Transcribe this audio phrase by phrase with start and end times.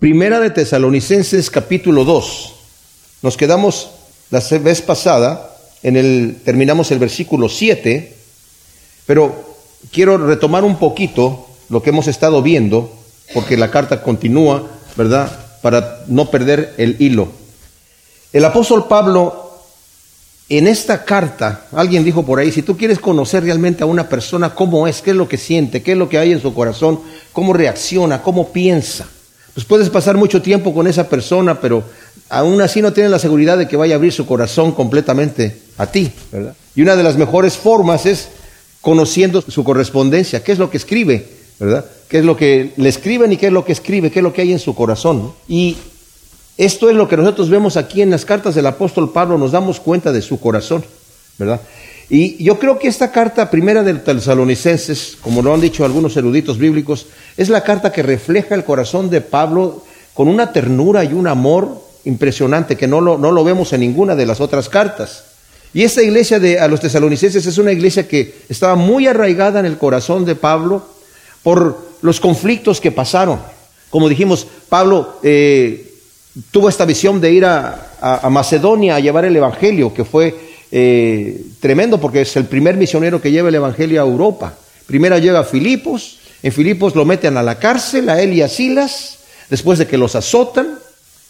[0.00, 2.54] Primera de Tesalonicenses capítulo 2.
[3.20, 3.90] Nos quedamos
[4.30, 8.16] la vez pasada, en el, terminamos el versículo 7,
[9.04, 9.58] pero
[9.92, 12.90] quiero retomar un poquito lo que hemos estado viendo,
[13.34, 15.30] porque la carta continúa, ¿verdad?
[15.60, 17.28] Para no perder el hilo.
[18.32, 19.60] El apóstol Pablo,
[20.48, 24.54] en esta carta, alguien dijo por ahí, si tú quieres conocer realmente a una persona,
[24.54, 27.00] cómo es, qué es lo que siente, qué es lo que hay en su corazón,
[27.34, 29.06] cómo reacciona, cómo piensa
[29.54, 31.82] pues puedes pasar mucho tiempo con esa persona, pero
[32.28, 35.86] aún así no tienes la seguridad de que vaya a abrir su corazón completamente a
[35.86, 36.54] ti, ¿verdad?
[36.74, 38.28] Y una de las mejores formas es
[38.80, 41.28] conociendo su correspondencia, qué es lo que escribe,
[41.58, 41.84] ¿verdad?
[42.08, 44.32] ¿Qué es lo que le escriben y qué es lo que escribe, qué es lo
[44.32, 45.32] que hay en su corazón?
[45.48, 45.76] Y
[46.56, 49.80] esto es lo que nosotros vemos aquí en las cartas del apóstol Pablo, nos damos
[49.80, 50.84] cuenta de su corazón,
[51.38, 51.60] ¿verdad?
[52.10, 56.58] Y yo creo que esta carta primera del Tesalonicenses, como lo han dicho algunos eruditos
[56.58, 61.28] bíblicos, es la carta que refleja el corazón de Pablo con una ternura y un
[61.28, 65.22] amor impresionante que no lo, no lo vemos en ninguna de las otras cartas.
[65.72, 69.66] Y esta iglesia de a los tesalonicenses es una iglesia que estaba muy arraigada en
[69.66, 70.84] el corazón de Pablo
[71.44, 73.38] por los conflictos que pasaron.
[73.88, 75.94] Como dijimos, Pablo eh,
[76.50, 81.42] tuvo esta visión de ir a, a Macedonia a llevar el Evangelio, que fue eh,
[81.60, 84.54] tremendo porque es el primer misionero que lleva el Evangelio a Europa.
[84.86, 88.48] Primero llega a Filipos, en Filipos lo meten a la cárcel, a él y a
[88.48, 90.78] Silas, después de que los azotan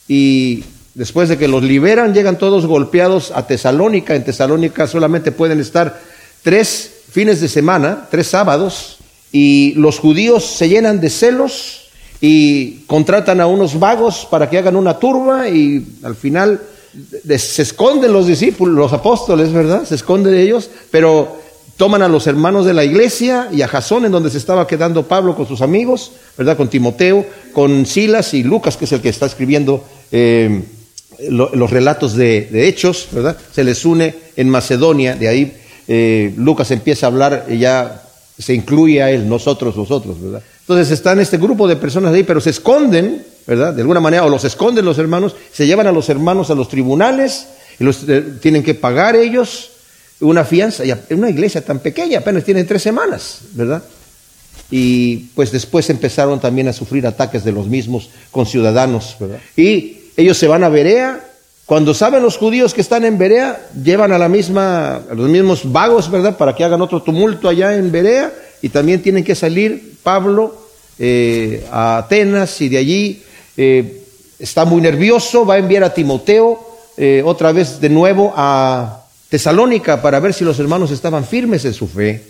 [0.06, 4.14] y después de que los liberan, llegan todos golpeados a Tesalónica.
[4.14, 6.00] En Tesalónica solamente pueden estar
[6.42, 8.98] tres fines de semana, tres sábados,
[9.32, 11.88] y los judíos se llenan de celos
[12.20, 16.60] y contratan a unos vagos para que hagan una turba y al final
[17.38, 19.84] se esconden los discípulos, los apóstoles, ¿verdad?
[19.84, 21.40] Se esconden ellos, pero
[21.76, 25.08] toman a los hermanos de la iglesia y a Jasón, en donde se estaba quedando
[25.08, 26.56] Pablo con sus amigos, ¿verdad?
[26.56, 30.62] Con Timoteo, con Silas y Lucas, que es el que está escribiendo eh,
[31.28, 33.36] los relatos de, Hechos, ¿verdad?
[33.52, 35.52] Se les une en Macedonia, de ahí
[35.88, 38.02] eh, Lucas empieza a hablar y ya
[38.38, 40.42] se incluye a él, nosotros, nosotros, ¿verdad?
[40.70, 43.74] Entonces están este grupo de personas ahí, pero se esconden ¿verdad?
[43.74, 46.68] De alguna manera, o los esconden los hermanos, se llevan a los hermanos a los
[46.68, 47.48] tribunales
[47.80, 49.70] y los eh, tienen que pagar ellos
[50.20, 50.84] una fianza.
[50.84, 53.82] Y una iglesia tan pequeña, apenas tienen tres semanas, ¿verdad?
[54.70, 59.40] Y pues después empezaron también a sufrir ataques de los mismos conciudadanos, ¿verdad?
[59.56, 61.24] Y ellos se van a Berea.
[61.66, 65.62] Cuando saben los judíos que están en Berea, llevan a la misma, a los mismos
[65.72, 66.36] vagos, ¿verdad?
[66.36, 68.32] Para que hagan otro tumulto allá en Berea.
[68.62, 70.59] Y también tienen que salir Pablo
[71.02, 73.22] eh, a Atenas y de allí
[73.56, 74.04] eh,
[74.38, 76.60] está muy nervioso, va a enviar a Timoteo
[76.98, 81.72] eh, otra vez de nuevo a Tesalónica para ver si los hermanos estaban firmes en
[81.72, 82.22] su fe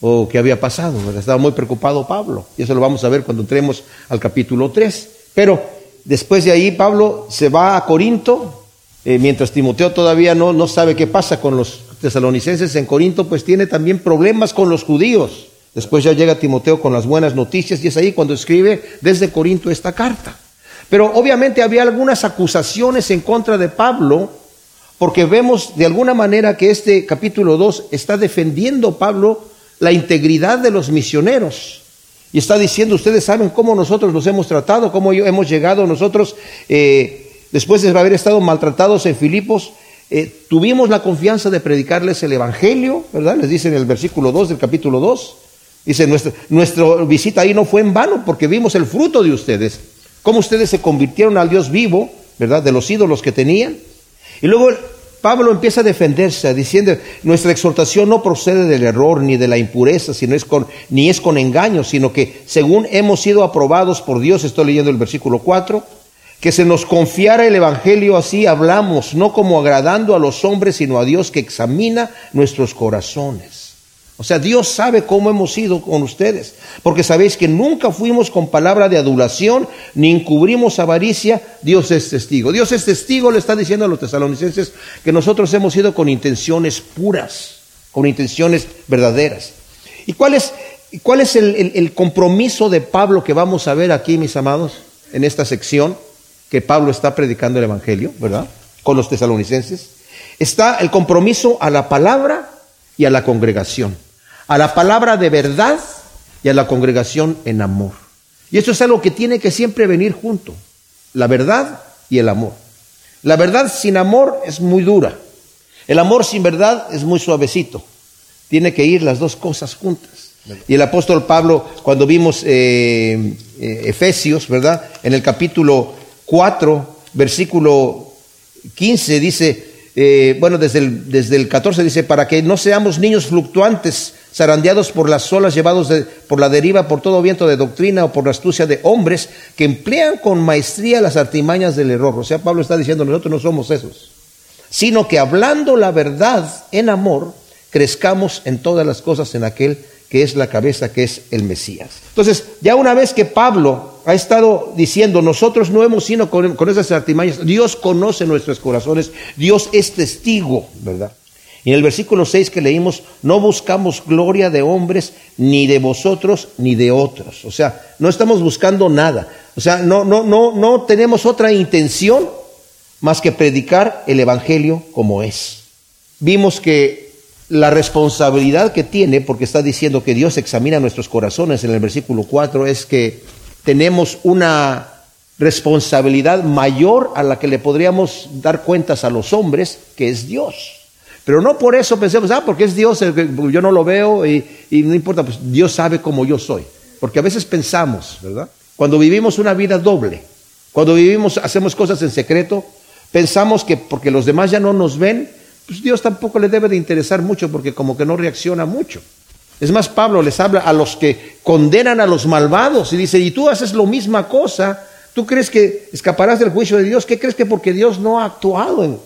[0.00, 0.98] o qué había pasado.
[1.16, 5.10] Estaba muy preocupado Pablo y eso lo vamos a ver cuando entremos al capítulo 3.
[5.32, 5.62] Pero
[6.04, 8.64] después de ahí Pablo se va a Corinto,
[9.04, 13.68] mientras Timoteo todavía no, no sabe qué pasa con los tesalonicenses en Corinto, pues tiene
[13.68, 15.49] también problemas con los judíos.
[15.74, 19.70] Después ya llega Timoteo con las buenas noticias y es ahí cuando escribe desde Corinto
[19.70, 20.36] esta carta.
[20.88, 24.30] Pero obviamente había algunas acusaciones en contra de Pablo,
[24.98, 29.44] porque vemos de alguna manera que este capítulo 2 está defendiendo Pablo
[29.78, 31.82] la integridad de los misioneros.
[32.32, 36.34] Y está diciendo, ustedes saben cómo nosotros los hemos tratado, cómo hemos llegado nosotros,
[36.68, 39.72] eh, después de haber estado maltratados en Filipos,
[40.10, 43.36] eh, tuvimos la confianza de predicarles el Evangelio, ¿verdad?
[43.36, 45.36] Les dice en el versículo 2 del capítulo 2.
[45.84, 49.80] Dice, nuestra, visita ahí no fue en vano porque vimos el fruto de ustedes
[50.22, 52.62] cómo ustedes se convirtieron al Dios vivo, ¿verdad?
[52.62, 53.76] De los ídolos que tenían.
[54.42, 54.70] Y luego
[55.20, 60.14] Pablo empieza a defenderse diciendo, nuestra exhortación no procede del error ni de la impureza,
[60.14, 64.44] sino es con, ni es con engaño, sino que según hemos sido aprobados por Dios,
[64.44, 65.82] estoy leyendo el versículo 4,
[66.40, 70.98] que se nos confiara el Evangelio así hablamos, no como agradando a los hombres, sino
[70.98, 73.69] a Dios que examina nuestros corazones.
[74.20, 78.50] O sea, Dios sabe cómo hemos ido con ustedes, porque sabéis que nunca fuimos con
[78.50, 82.52] palabra de adulación, ni encubrimos avaricia, Dios es testigo.
[82.52, 86.82] Dios es testigo, le está diciendo a los tesalonicenses que nosotros hemos ido con intenciones
[86.82, 87.60] puras,
[87.92, 89.54] con intenciones verdaderas.
[90.04, 90.52] ¿Y cuál es,
[91.02, 94.72] cuál es el compromiso de Pablo que vamos a ver aquí, mis amados,
[95.14, 95.96] en esta sección
[96.50, 98.46] que Pablo está predicando el Evangelio, ¿verdad?
[98.82, 99.92] Con los tesalonicenses.
[100.38, 102.50] Está el compromiso a la palabra
[102.98, 103.96] y a la congregación
[104.50, 105.78] a la palabra de verdad
[106.42, 107.92] y a la congregación en amor.
[108.50, 110.56] Y eso es algo que tiene que siempre venir junto,
[111.14, 112.52] la verdad y el amor.
[113.22, 115.16] La verdad sin amor es muy dura.
[115.86, 117.80] El amor sin verdad es muy suavecito.
[118.48, 120.32] Tiene que ir las dos cosas juntas.
[120.66, 124.82] Y el apóstol Pablo, cuando vimos eh, eh, Efesios, ¿verdad?
[125.04, 125.94] En el capítulo
[126.26, 128.14] 4, versículo
[128.74, 133.26] 15, dice, eh, bueno, desde el, desde el 14 dice, para que no seamos niños
[133.26, 135.88] fluctuantes, zarandeados por las olas, llevados
[136.28, 139.64] por la deriva, por todo viento de doctrina o por la astucia de hombres que
[139.64, 142.18] emplean con maestría las artimañas del error.
[142.18, 144.10] O sea, Pablo está diciendo, nosotros no somos esos,
[144.70, 147.34] sino que hablando la verdad en amor,
[147.70, 149.78] crezcamos en todas las cosas en aquel
[150.08, 151.88] que es la cabeza, que es el Mesías.
[152.08, 156.68] Entonces, ya una vez que Pablo ha estado diciendo, nosotros no hemos sido con, con
[156.68, 161.12] esas artimañas, Dios conoce nuestros corazones, Dios es testigo, ¿verdad?
[161.64, 166.48] Y en el versículo 6 que leímos, no buscamos gloria de hombres, ni de vosotros,
[166.58, 167.44] ni de otros.
[167.44, 169.28] O sea, no estamos buscando nada.
[169.56, 172.28] O sea, no, no, no, no tenemos otra intención
[173.00, 175.64] más que predicar el Evangelio como es.
[176.18, 177.10] Vimos que
[177.48, 182.22] la responsabilidad que tiene, porque está diciendo que Dios examina nuestros corazones en el versículo
[182.22, 183.22] 4, es que
[183.64, 184.88] tenemos una
[185.38, 190.79] responsabilidad mayor a la que le podríamos dar cuentas a los hombres, que es Dios.
[191.24, 194.82] Pero no por eso pensemos, ah, porque es Dios, yo no lo veo y, y
[194.82, 196.64] no importa, pues Dios sabe cómo yo soy.
[196.98, 198.48] Porque a veces pensamos, ¿verdad?
[198.76, 200.22] Cuando vivimos una vida doble,
[200.72, 202.64] cuando vivimos, hacemos cosas en secreto,
[203.10, 205.30] pensamos que porque los demás ya no nos ven,
[205.66, 209.00] pues Dios tampoco le debe de interesar mucho porque como que no reacciona mucho.
[209.60, 213.30] Es más, Pablo les habla a los que condenan a los malvados y dice, y
[213.30, 217.34] tú haces lo misma cosa, tú crees que escaparás del juicio de Dios, ¿qué crees
[217.34, 218.98] que porque Dios no ha actuado en,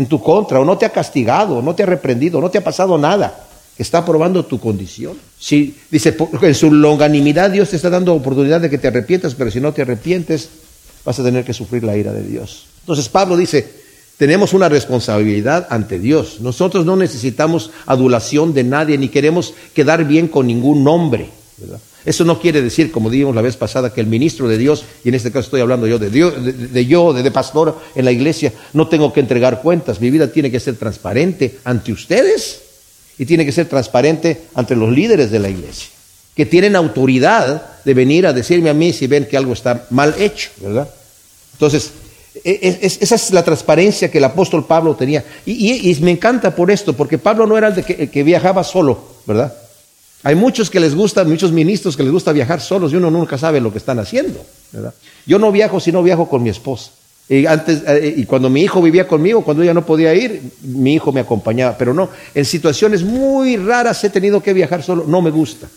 [0.00, 2.58] en tu contra o no te ha castigado, o no te ha reprendido, no te
[2.58, 3.46] ha pasado nada?
[3.76, 5.16] Está probando tu condición.
[5.38, 9.50] Si dice, en su longanimidad Dios te está dando oportunidad de que te arrepientas, pero
[9.50, 10.48] si no te arrepientes,
[11.04, 12.66] vas a tener que sufrir la ira de Dios.
[12.80, 13.66] Entonces Pablo dice,
[14.16, 16.40] tenemos una responsabilidad ante Dios.
[16.40, 21.30] Nosotros no necesitamos adulación de nadie ni queremos quedar bien con ningún hombre.
[22.04, 25.08] Eso no quiere decir, como dijimos la vez pasada, que el ministro de Dios, y
[25.10, 28.12] en este caso estoy hablando yo de, Dios, de, yo, de, de pastor en la
[28.12, 30.00] iglesia, no tengo que entregar cuentas.
[30.00, 32.62] Mi vida tiene que ser transparente ante ustedes
[33.18, 35.88] y tiene que ser transparente ante los líderes de la iglesia,
[36.34, 40.14] que tienen autoridad de venir a decirme a mí si ven que algo está mal
[40.18, 40.88] hecho, ¿verdad?
[41.52, 41.90] Entonces,
[42.42, 45.24] e, esa es la transparencia que el apóstol Pablo tenía.
[45.44, 49.54] Y, me encanta por esto, porque Pablo no era el, de que, viajaba solo, ¿verdad?
[50.22, 53.38] Hay muchos que les gusta, muchos ministros que les gusta viajar solos y uno nunca
[53.38, 54.44] sabe lo que están haciendo.
[55.26, 56.90] Yo no viajo si no viajo con mi esposa.
[57.28, 60.94] Y, antes, eh, y cuando mi hijo vivía conmigo, cuando ella no podía ir, mi
[60.94, 61.76] hijo me acompañaba.
[61.78, 65.68] Pero no, en situaciones muy raras he tenido que viajar solo, no me gusta.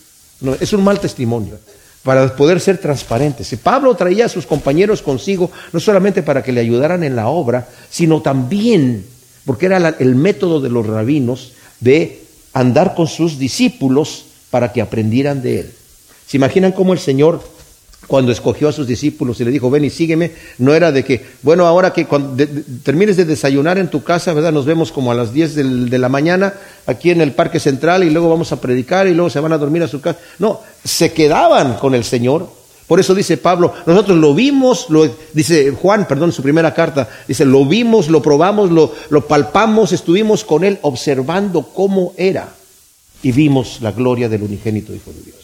[0.60, 1.54] Es un mal testimonio
[2.02, 3.52] para poder ser transparentes.
[3.52, 7.28] Y Pablo traía a sus compañeros consigo, no solamente para que le ayudaran en la
[7.28, 9.06] obra, sino también
[9.46, 15.42] porque era el método de los rabinos de andar con sus discípulos para que aprendieran
[15.42, 15.72] de él.
[16.28, 17.42] ¿Se imaginan cómo el Señor
[18.06, 21.26] cuando escogió a sus discípulos y le dijo, ven y sígueme, no era de que,
[21.42, 22.46] bueno, ahora que cuando
[22.84, 24.52] termines de desayunar en tu casa, ¿verdad?
[24.52, 26.54] Nos vemos como a las 10 de la mañana
[26.86, 29.58] aquí en el Parque Central y luego vamos a predicar y luego se van a
[29.58, 30.20] dormir a su casa.
[30.38, 32.48] No, se quedaban con el Señor.
[32.86, 37.44] Por eso dice Pablo, nosotros lo vimos, lo, dice Juan, perdón, su primera carta, dice,
[37.44, 42.50] lo vimos, lo probamos, lo, lo palpamos, estuvimos con él observando cómo era
[43.24, 45.38] y vimos la gloria del unigénito Hijo de Dios.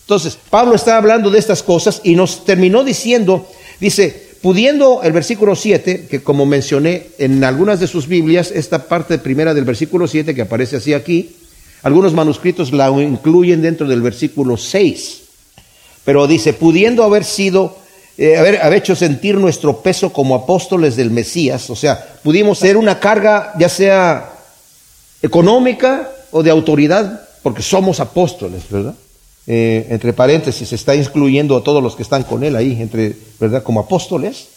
[0.00, 3.46] Entonces, Pablo está hablando de estas cosas y nos terminó diciendo,
[3.78, 9.18] dice, pudiendo el versículo 7, que como mencioné en algunas de sus Biblias, esta parte
[9.18, 11.36] primera del versículo 7 que aparece así aquí,
[11.84, 15.22] algunos manuscritos la incluyen dentro del versículo 6,
[16.04, 17.78] pero dice, pudiendo haber sido,
[18.18, 22.76] eh, haber, haber hecho sentir nuestro peso como apóstoles del Mesías, o sea, pudimos ser
[22.76, 24.32] una carga ya sea
[25.22, 28.94] económica o de autoridad, porque somos apóstoles, ¿verdad?
[29.46, 33.62] Eh, entre paréntesis, está incluyendo a todos los que están con él ahí, entre, ¿verdad?
[33.62, 34.48] Como apóstoles,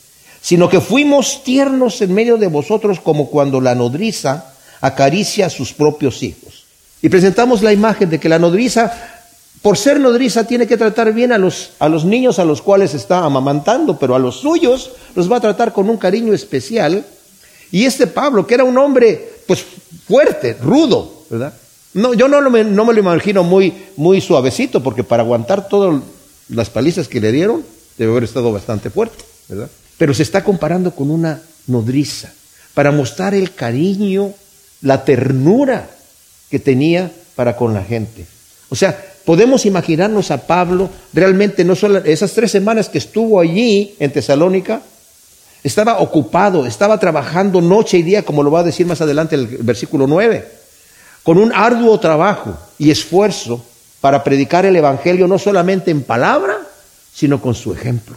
[0.42, 5.74] sino que fuimos tiernos en medio de vosotros como cuando la nodriza acaricia a sus
[5.74, 6.66] propios hijos.
[7.02, 8.94] Y presentamos la imagen de que la nodriza,
[9.64, 12.94] por ser nodriza, tiene que tratar bien a los, a los niños a los cuales
[12.94, 17.04] está amamantando, pero a los suyos los va a tratar con un cariño especial.
[17.72, 19.66] Y este Pablo, que era un hombre, pues
[20.08, 21.54] fuerte, rudo, ¿verdad?
[21.96, 26.04] No, yo no, me, no me lo imagino muy, suavecito, porque para aguantar todas
[26.50, 27.64] las palizas que le dieron,
[27.98, 29.70] debe haber estado bastante fuerte, ¿verdad?
[29.98, 32.34] Pero se está comparando con una nodriza,
[32.74, 34.34] para mostrar el cariño,
[34.82, 35.90] la ternura
[36.50, 38.26] que tenía para con la gente.
[38.68, 43.96] O sea, podemos imaginarnos a Pablo realmente no solo esas tres semanas que estuvo allí
[44.00, 44.82] en Tesalónica,
[45.64, 49.48] estaba ocupado, estaba trabajando noche y día, como lo va a decir más adelante el
[49.48, 50.65] versículo 9
[51.26, 53.66] con un arduo trabajo y esfuerzo
[54.00, 56.60] para predicar el Evangelio no solamente en palabra,
[57.12, 58.16] sino con su ejemplo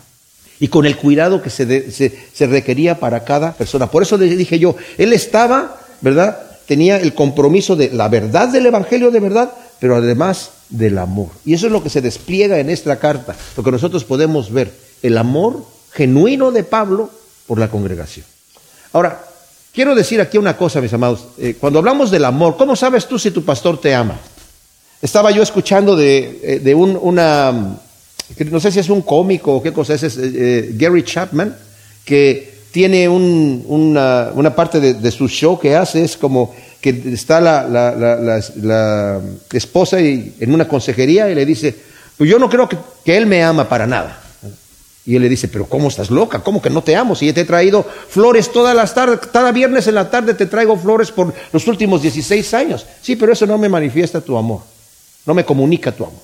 [0.60, 3.90] y con el cuidado que se, requería para cada persona.
[3.90, 6.38] Por eso le dije yo, él estaba, ¿verdad?
[6.66, 11.28] Tenía el compromiso de la verdad del Evangelio de verdad, pero además del amor.
[11.46, 14.70] Y eso es lo que se despliega en esta carta, lo que nosotros podemos ver,
[15.02, 17.08] el amor genuino de Pablo
[17.46, 18.26] por la congregación.
[18.92, 19.24] Ahora,
[19.78, 21.28] quiero decir aquí una cosa, mis amados.
[21.38, 24.18] Eh, cuando hablamos del amor, ¿cómo sabes tú si tu pastor te ama?
[25.00, 29.72] Estaba yo escuchando de, eh, un, una, no sé si es un cómico o qué
[29.72, 31.54] cosa es, es eh, Gary Chapman,
[32.04, 39.20] que tiene una, parte de, su show que hace, es como que está la, la,
[39.52, 41.72] esposa en una consejería y le dice,
[42.16, 44.27] pues yo no creo que, que él me ama para nada.
[45.08, 46.40] Y él le dice, pero ¿cómo estás loca?
[46.40, 47.16] ¿Cómo que no te amo?
[47.16, 50.44] Si yo te he traído flores todas las tardes, cada viernes en la tarde te
[50.44, 52.84] traigo flores por los últimos 16 años.
[53.00, 54.60] Sí, pero eso no me manifiesta tu amor,
[55.24, 56.20] no me comunica tu amor.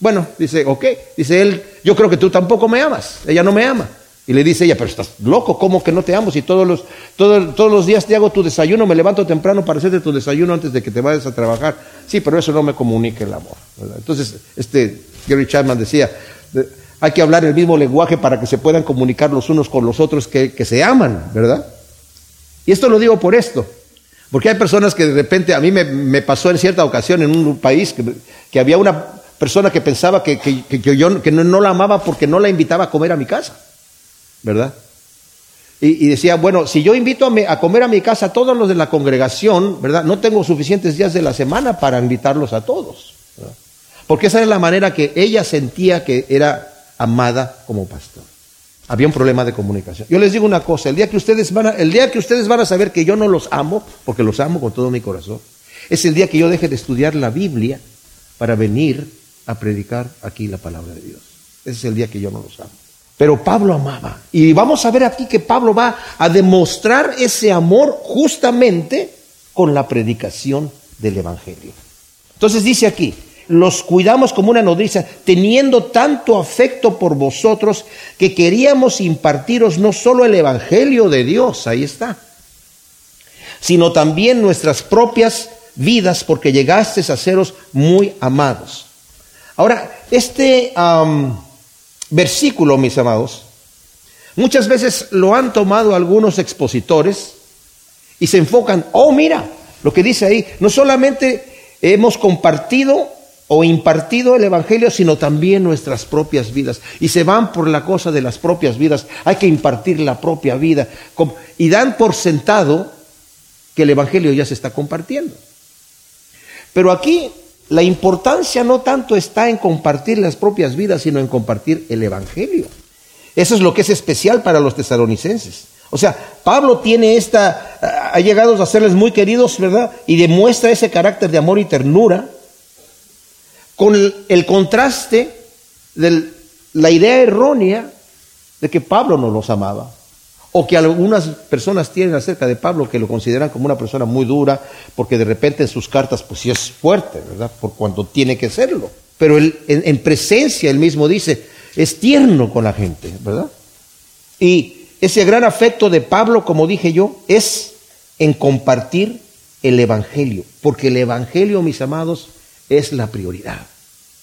[0.00, 0.84] Bueno, dice, ok,
[1.16, 3.88] dice él, yo creo que tú tampoco me amas, ella no me ama.
[4.26, 6.32] Y le dice ella, pero estás loco, ¿cómo que no te amo?
[6.32, 6.82] Si todos los,
[7.14, 10.52] todos, todos los días te hago tu desayuno, me levanto temprano para hacerte tu desayuno
[10.52, 11.76] antes de que te vayas a trabajar.
[12.08, 13.54] Sí, pero eso no me comunica el amor.
[13.96, 16.10] Entonces, este Gary Chapman decía,
[17.00, 20.00] hay que hablar el mismo lenguaje para que se puedan comunicar los unos con los
[20.00, 21.66] otros que, se aman, ¿verdad?
[22.66, 23.66] Y esto lo digo por esto,
[24.30, 27.58] porque hay personas que de repente, a mí me, pasó en cierta ocasión en un
[27.58, 27.94] país
[28.50, 29.06] que, había una
[29.38, 30.38] persona que pensaba que,
[30.82, 33.56] yo que no, la amaba porque no la invitaba a comer a mi casa,
[34.42, 34.74] ¿verdad?
[35.82, 38.68] Y, decía, bueno, si yo invito a, a, comer a mi casa a todos los
[38.68, 40.04] de la congregación, ¿verdad?
[40.04, 43.14] No tengo suficientes días de la semana para invitarlos a todos.
[44.06, 46.69] Porque esa es la manera que ella sentía que era
[47.00, 48.22] amada como pastor.
[48.88, 50.06] Había un problema de comunicación.
[50.10, 52.46] Yo les digo una cosa, el día que ustedes van a, el día que ustedes
[52.46, 55.40] van a saber que yo no los amo, porque los amo con todo mi corazón,
[55.88, 57.80] es el día que yo deje de estudiar la Biblia
[58.36, 59.10] para venir
[59.46, 61.20] a predicar aquí la palabra de Dios.
[61.64, 62.70] Ese es el día que yo no los amo.
[63.16, 64.20] Pero Pablo amaba.
[64.32, 69.14] Y vamos a ver aquí que Pablo va a demostrar ese amor justamente
[69.54, 71.72] con la predicación del Evangelio.
[72.34, 73.14] Entonces dice aquí,
[73.50, 77.84] los cuidamos como una nodriza, teniendo tanto afecto por vosotros
[78.16, 82.16] que queríamos impartiros no solo el Evangelio de Dios, ahí está,
[83.60, 88.86] sino también nuestras propias vidas, porque llegastes a seros muy amados.
[89.56, 90.72] Ahora, este
[92.10, 93.42] versículo, mis amados,
[94.36, 97.32] muchas veces lo han tomado algunos expositores
[98.20, 99.44] y se enfocan, oh, mira,
[99.82, 103.19] lo que dice ahí, no solamente hemos compartido
[103.52, 106.80] o impartido el Evangelio, sino también nuestras propias vidas.
[107.00, 109.06] Y se van por la cosa de las propias vidas.
[109.24, 110.86] Hay que impartir la propia vida.
[111.58, 112.92] Y dan por sentado
[113.74, 115.34] que el Evangelio ya se está compartiendo.
[116.72, 117.32] Pero aquí
[117.70, 122.66] la importancia no tanto está en compartir las propias vidas, sino en compartir el Evangelio.
[123.34, 125.64] Eso es lo que es especial para los tesalonicenses.
[125.90, 129.90] O sea, Pablo tiene esta, ha llegado a serles muy queridos, ¿verdad?
[130.06, 132.28] Y demuestra ese carácter de amor y ternura
[133.80, 133.94] con
[134.28, 135.30] el, contraste
[135.94, 136.24] de
[136.74, 137.90] la idea errónea
[138.60, 139.90] de que Pablo no los amaba,
[140.52, 144.26] o que algunas personas tienen acerca de Pablo que lo consideran como una persona muy
[144.26, 144.60] dura,
[144.94, 147.50] porque de repente en sus cartas pues sí es fuerte, ¿verdad?
[147.58, 148.90] Por cuanto tiene que serlo.
[149.16, 153.46] Pero él, en, presencia él mismo dice, es tierno con la gente, ¿verdad?
[154.38, 157.72] Y ese gran afecto de Pablo, como dije yo, es
[158.18, 159.22] en compartir
[159.62, 162.28] el Evangelio, porque el Evangelio, mis amados,
[162.70, 163.66] es la prioridad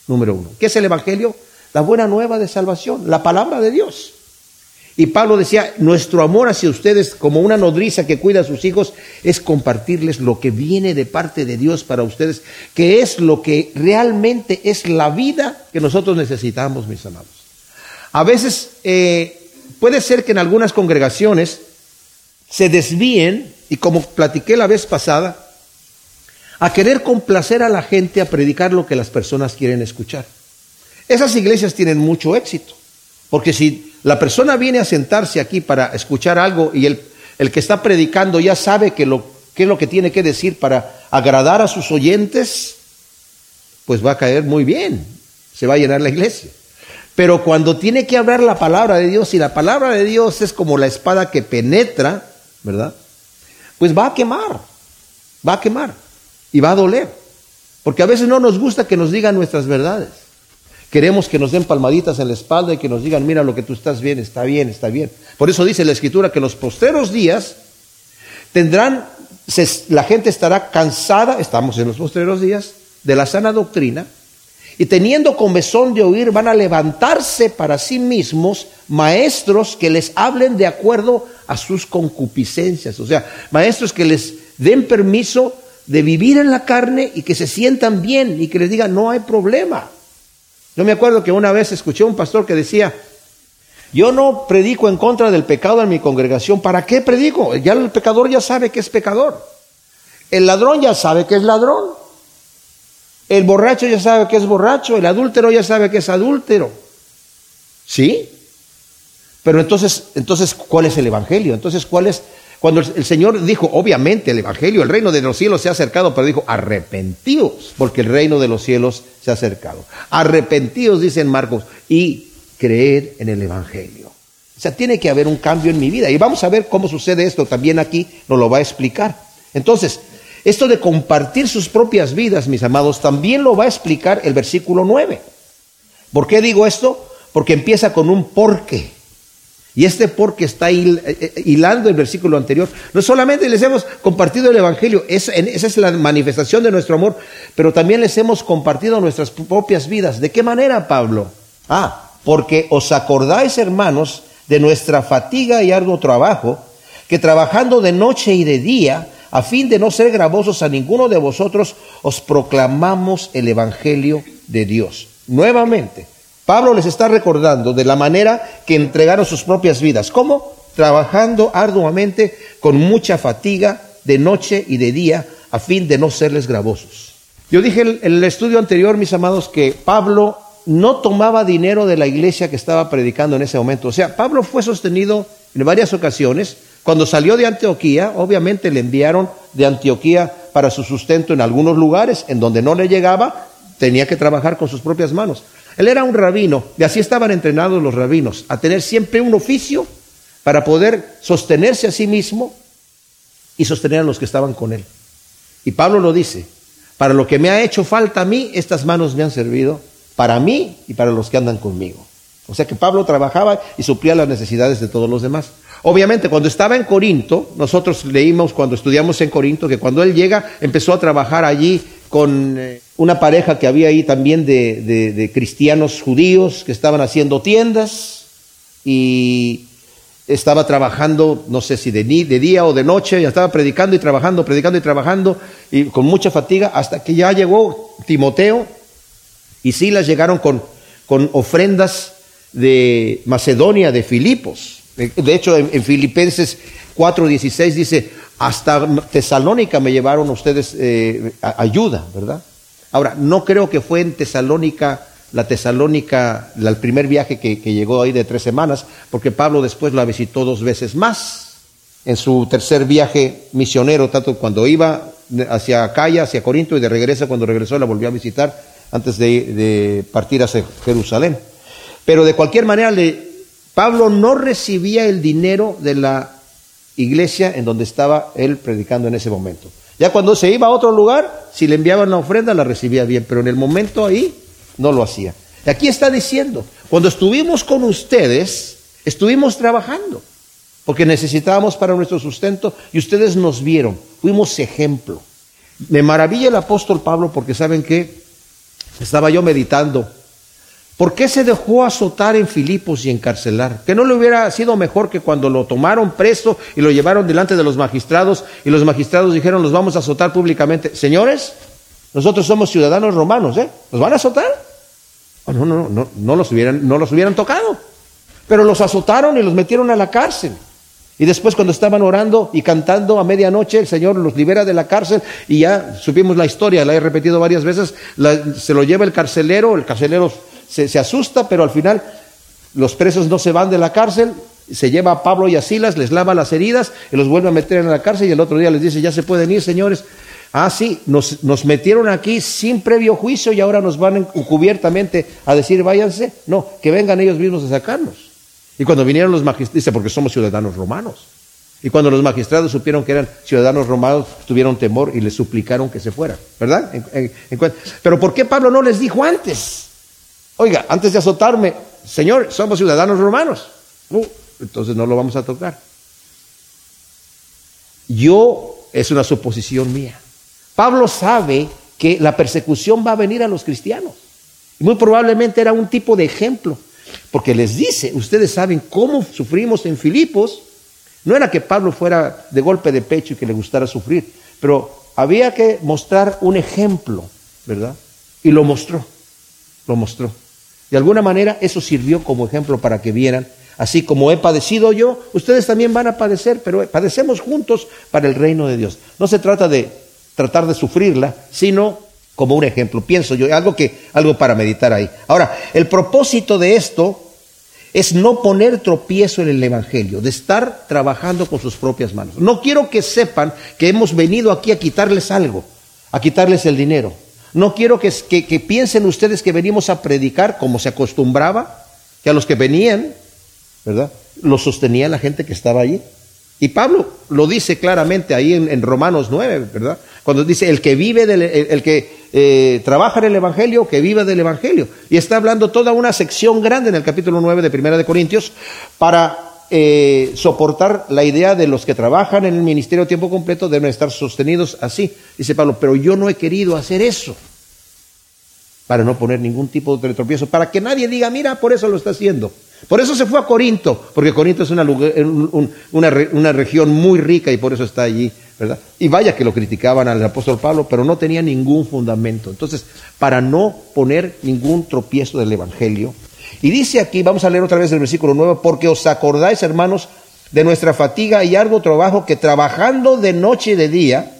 [0.07, 0.49] número uno.
[0.59, 1.35] ¿Qué es el Evangelio?
[1.73, 4.13] La buena nueva de salvación, la palabra de Dios.
[4.99, 8.93] Y Pablo decía, nuestro amor hacia ustedes como una nodriza que cuida a sus hijos
[9.23, 12.41] es compartirles lo que viene de parte de Dios para ustedes,
[12.73, 17.27] que es lo que realmente es la vida que nosotros necesitamos, mis amados.
[18.11, 19.39] A veces eh,
[19.79, 21.59] puede ser que en algunas congregaciones
[22.49, 25.46] se desvíen, y como platiqué la vez pasada,
[26.59, 30.25] a querer complacer a la gente a predicar lo que las personas quieren escuchar.
[31.07, 32.73] Esas iglesias tienen mucho éxito,
[33.29, 37.01] porque si la persona viene a sentarse aquí para escuchar algo y el,
[37.37, 40.59] el que está predicando ya sabe que lo, qué es lo que tiene que decir
[40.59, 42.75] para agradar a sus oyentes,
[43.85, 45.05] pues va a caer muy bien,
[45.53, 46.49] se va a llenar la iglesia.
[47.15, 50.53] Pero cuando tiene que hablar la palabra de Dios y la palabra de Dios es
[50.53, 52.29] como la espada que penetra,
[52.63, 52.93] ¿verdad?
[53.79, 54.59] Pues va a quemar,
[55.47, 56.06] va a quemar
[56.57, 57.07] y va a doler.
[57.83, 60.09] Porque a veces no nos gusta que nos digan nuestras verdades.
[60.89, 63.61] Queremos que nos den palmaditas en la espalda y que nos digan, mira lo que
[63.61, 65.11] tú estás bien, está bien, está bien.
[65.37, 67.57] Por eso dice la escritura que los posteros días
[68.53, 69.05] tendrán,
[69.89, 72.71] la gente estará cansada, estamos en los posteros días,
[73.03, 74.07] de la sana doctrina
[74.79, 80.57] y teniendo comezón de oír van a levantarse para sí mismos maestros que les hablen
[80.57, 85.53] de acuerdo a sus concupiscencias, o sea, maestros que les den permiso
[85.87, 89.09] de vivir en la carne y que se sientan bien y que les digan, no
[89.09, 89.89] hay problema.
[90.75, 92.93] Yo me acuerdo que una vez escuché a un pastor que decía,
[93.93, 97.55] yo no predico en contra del pecado en mi congregación, ¿para qué predico?
[97.55, 99.43] Ya el pecador ya sabe que es pecador.
[100.29, 101.85] El ladrón ya sabe que es ladrón.
[103.29, 106.69] El borracho ya sabe que es borracho, el adúltero ya sabe que es adúltero.
[107.85, 108.29] ¿Sí?
[109.43, 111.53] Pero entonces, entonces, ¿cuál es el evangelio?
[111.53, 112.21] Entonces, ¿cuál es
[112.59, 116.15] cuando el Señor dijo, obviamente, el Evangelio, el reino de los cielos se ha acercado,
[116.15, 119.85] pero dijo, arrepentíos, porque el reino de los cielos se ha acercado.
[120.09, 124.07] Arrepentíos, dicen Marcos, y creer en el Evangelio.
[124.57, 126.09] O sea, tiene que haber un cambio en mi vida.
[126.09, 129.15] Y vamos a ver cómo sucede esto también aquí, nos lo va a explicar.
[129.53, 129.99] Entonces,
[130.43, 134.83] esto de compartir sus propias vidas, mis amados, también lo va a explicar el versículo
[134.83, 135.21] 9.
[136.11, 137.07] ¿Por qué digo esto?
[137.33, 138.96] Porque empieza con un porque.
[139.77, 142.67] Y este porque está eh, eh, hilando el versículo anterior.
[142.93, 147.15] No solamente les hemos compartido el Evangelio, esa es la manifestación de nuestro amor,
[147.53, 150.19] pero también les hemos compartido nuestras propias vidas.
[150.19, 151.27] ¿De qué manera, Pablo?
[151.69, 156.57] Ah, porque os acordáis, hermanos, de nuestra fatiga y arduo trabajo,
[157.07, 161.07] que trabajando de noche y de día, a fin de no ser gravosos a ninguno
[161.07, 165.07] de vosotros, os proclamamos el Evangelio de Dios.
[165.27, 166.07] Nuevamente,
[166.47, 170.11] Pablo les está recordando de la manera que entregaron sus propias vidas.
[170.11, 170.53] ¿Cómo?
[170.77, 176.47] Trabajando arduamente con mucha fatiga de noche y de día a fin de no serles
[176.47, 177.15] gravosos.
[177.51, 182.07] Yo dije en el estudio anterior, mis amados, que Pablo no tomaba dinero de la
[182.07, 183.89] iglesia que estaba predicando en ese momento.
[183.89, 186.55] O sea, Pablo fue sostenido en varias ocasiones.
[186.81, 192.23] Cuando salió de Antioquía, obviamente le enviaron de Antioquía para su sustento en algunos lugares,
[192.29, 195.43] en donde no le llegaba, tenía que trabajar con sus propias manos.
[195.77, 199.85] Él era un rabino, y así estaban entrenados los rabinos, a tener siempre un oficio
[200.43, 202.55] para poder sostenerse a sí mismo
[203.57, 204.83] y sostener a los que estaban con él.
[205.65, 206.45] Y Pablo lo dice,
[206.97, 209.81] para lo que me ha hecho falta a mí, estas manos me han servido
[210.15, 212.05] para mí y para los que andan conmigo.
[212.47, 215.49] O sea que Pablo trabajaba y suplía las necesidades de todos los demás.
[215.83, 220.49] Obviamente, cuando estaba en Corinto, nosotros leímos cuando estudiamos en Corinto que cuando él llega
[220.59, 226.63] empezó a trabajar allí con eh, una pareja que había ahí también de, cristianos judíos
[226.63, 228.25] que estaban haciendo tiendas
[228.85, 229.65] y
[230.27, 233.99] estaba trabajando, no sé si de, de día o de noche, ya estaba predicando y
[233.99, 235.39] trabajando, predicando y trabajando
[235.71, 238.65] y con mucha fatiga hasta que ya llegó Timoteo
[239.63, 240.61] y Silas llegaron con,
[241.05, 242.13] con ofrendas
[242.53, 244.79] de Macedonia, de Filipos.
[244.95, 246.57] De hecho, en, en Filipenses
[246.97, 252.41] 4:16 dice, hasta Tesalónica me llevaron ustedes eh, ayuda, ¿verdad?
[252.91, 258.11] Ahora, no creo que fue en Tesalónica, la Tesalónica, el primer viaje que, llegó ahí
[258.11, 261.43] de tres semanas, porque Pablo después la visitó dos veces más.
[262.05, 265.09] En su tercer viaje misionero, tanto cuando iba
[265.49, 268.57] hacia Acaya, hacia Corinto, y de regreso, cuando regresó, la volvió a visitar
[268.91, 271.37] antes de, partir hacia Jerusalén.
[272.05, 272.93] Pero de cualquier manera,
[273.73, 276.36] Pablo no recibía el dinero de la
[276.97, 279.69] iglesia en donde estaba él predicando en ese momento.
[279.99, 283.25] Ya cuando se iba a otro lugar, si le enviaban la ofrenda, la recibía bien,
[283.27, 284.35] pero en el momento ahí
[284.77, 285.33] no lo hacía.
[285.65, 290.21] Y aquí está diciendo, cuando estuvimos con ustedes, estuvimos trabajando,
[290.85, 295.21] porque necesitábamos para nuestro sustento y ustedes nos vieron, fuimos ejemplo.
[295.89, 298.21] Me maravilla el apóstol Pablo porque saben que
[298.99, 300.07] estaba yo meditando
[300.97, 303.83] ¿Por qué se dejó azotar en Filipos y encarcelar?
[303.85, 307.55] ¿Que no le hubiera sido mejor que cuando lo tomaron preso y lo llevaron delante
[307.55, 310.95] de los magistrados y los magistrados dijeron, los vamos a azotar públicamente?
[310.95, 311.53] Señores,
[312.15, 313.69] nosotros somos ciudadanos romanos, ¿eh?
[313.91, 314.65] ¿Nos van a azotar?
[315.45, 317.77] Oh, no, no, no, no, los hubieran, no los hubieran tocado.
[318.47, 320.53] Pero los azotaron y los metieron a la cárcel.
[321.19, 324.87] Y después cuando estaban orando y cantando a medianoche, el Señor los libera de la
[324.87, 327.93] cárcel y ya supimos la historia, la he repetido varias veces,
[328.59, 330.31] se lo lleva el carcelero, el carcelero
[330.69, 332.01] se, asusta, pero al final
[332.73, 334.33] los presos no se van de la cárcel,
[334.71, 337.51] se lleva a Pablo y a Silas, les lava las heridas y los vuelve a
[337.51, 340.03] meter en la cárcel y el otro día les dice, ya se pueden ir, señores.
[340.53, 345.55] Ah, sí, nos, nos metieron aquí sin previo juicio y ahora nos van encubiertamente a
[345.55, 346.31] decir, váyanse.
[346.47, 348.15] No, que vengan ellos mismos a sacarnos.
[348.79, 351.25] Y cuando vinieron los magistrados, dice, porque somos ciudadanos romanos.
[351.83, 355.99] Y cuando los magistrados supieron que eran ciudadanos romanos, tuvieron temor y les suplicaron que
[355.99, 356.91] se fueran, ¿verdad?
[358.01, 359.86] Pero ¿por qué Pablo no les dijo antes?
[360.57, 361.73] Oiga, antes de azotarme,
[362.05, 363.67] Señor, somos ciudadanos romanos.
[364.09, 364.25] Uh,
[364.59, 365.79] entonces no lo vamos a tocar.
[368.07, 370.19] Yo, es una suposición mía.
[370.75, 371.67] Pablo sabe
[371.97, 374.13] que la persecución va a venir a los cristianos.
[374.79, 376.77] Y muy probablemente era un tipo de ejemplo,
[377.31, 380.61] porque les dice, ustedes saben cómo sufrimos en Filipos.
[381.25, 384.89] No era que Pablo fuera de golpe de pecho y que le gustara sufrir, pero
[385.15, 387.25] había que mostrar un ejemplo,
[387.65, 387.95] ¿verdad?
[388.43, 389.03] Y lo mostró,
[389.87, 390.31] lo mostró.
[390.89, 393.47] De alguna manera eso sirvió como ejemplo para que vieran,
[393.77, 398.35] así como he padecido yo, ustedes también van a padecer, pero padecemos juntos para el
[398.35, 398.97] reino de Dios.
[399.19, 399.89] No se trata de
[400.35, 401.99] tratar de sufrirla, sino
[402.35, 405.09] como un ejemplo, pienso yo, algo que algo para meditar ahí.
[405.27, 407.19] Ahora, el propósito de esto
[407.93, 412.37] es no poner tropiezo en el evangelio, de estar trabajando con sus propias manos.
[412.37, 415.63] No quiero que sepan que hemos venido aquí a quitarles algo,
[416.11, 417.11] a quitarles el dinero.
[417.53, 421.85] No quiero que, que, piensen ustedes que venimos a predicar como se acostumbraba,
[422.23, 423.13] que a los que venían,
[423.85, 424.11] ¿verdad?
[424.41, 426.01] Los sostenía la gente que estaba allí.
[426.59, 429.97] Y Pablo lo dice claramente ahí en, Romanos 9, ¿verdad?
[430.23, 434.23] Cuando dice, el que vive, del, el, que eh, trabaja en el Evangelio, que viva
[434.23, 434.87] del Evangelio.
[435.09, 438.51] Y está hablando toda una sección grande en el capítulo 9 de Primera de Corintios
[438.97, 443.69] para eh, soportar la idea de los que trabajan en el ministerio a tiempo completo
[443.69, 445.13] deben estar sostenidos así.
[445.37, 447.35] Dice Pablo, pero yo no he querido hacer eso
[448.87, 451.97] para no poner ningún tipo de tropiezo, para que nadie diga, mira, por eso lo
[451.97, 452.51] está haciendo.
[452.87, 454.87] Por eso se fue a Corinto, porque Corinto es una,
[455.91, 458.79] una, región muy rica y por eso está allí, ¿verdad?
[458.99, 462.49] Y vaya que lo criticaban al apóstol Pablo, pero no tenía ningún fundamento.
[462.49, 462.85] Entonces,
[463.17, 466.13] para no poner ningún tropiezo del Evangelio,
[466.61, 470.09] y dice aquí, vamos a leer otra vez el versículo 9, porque os acordáis, hermanos,
[470.51, 474.31] de nuestra fatiga y arduo trabajo que trabajando de noche y de día,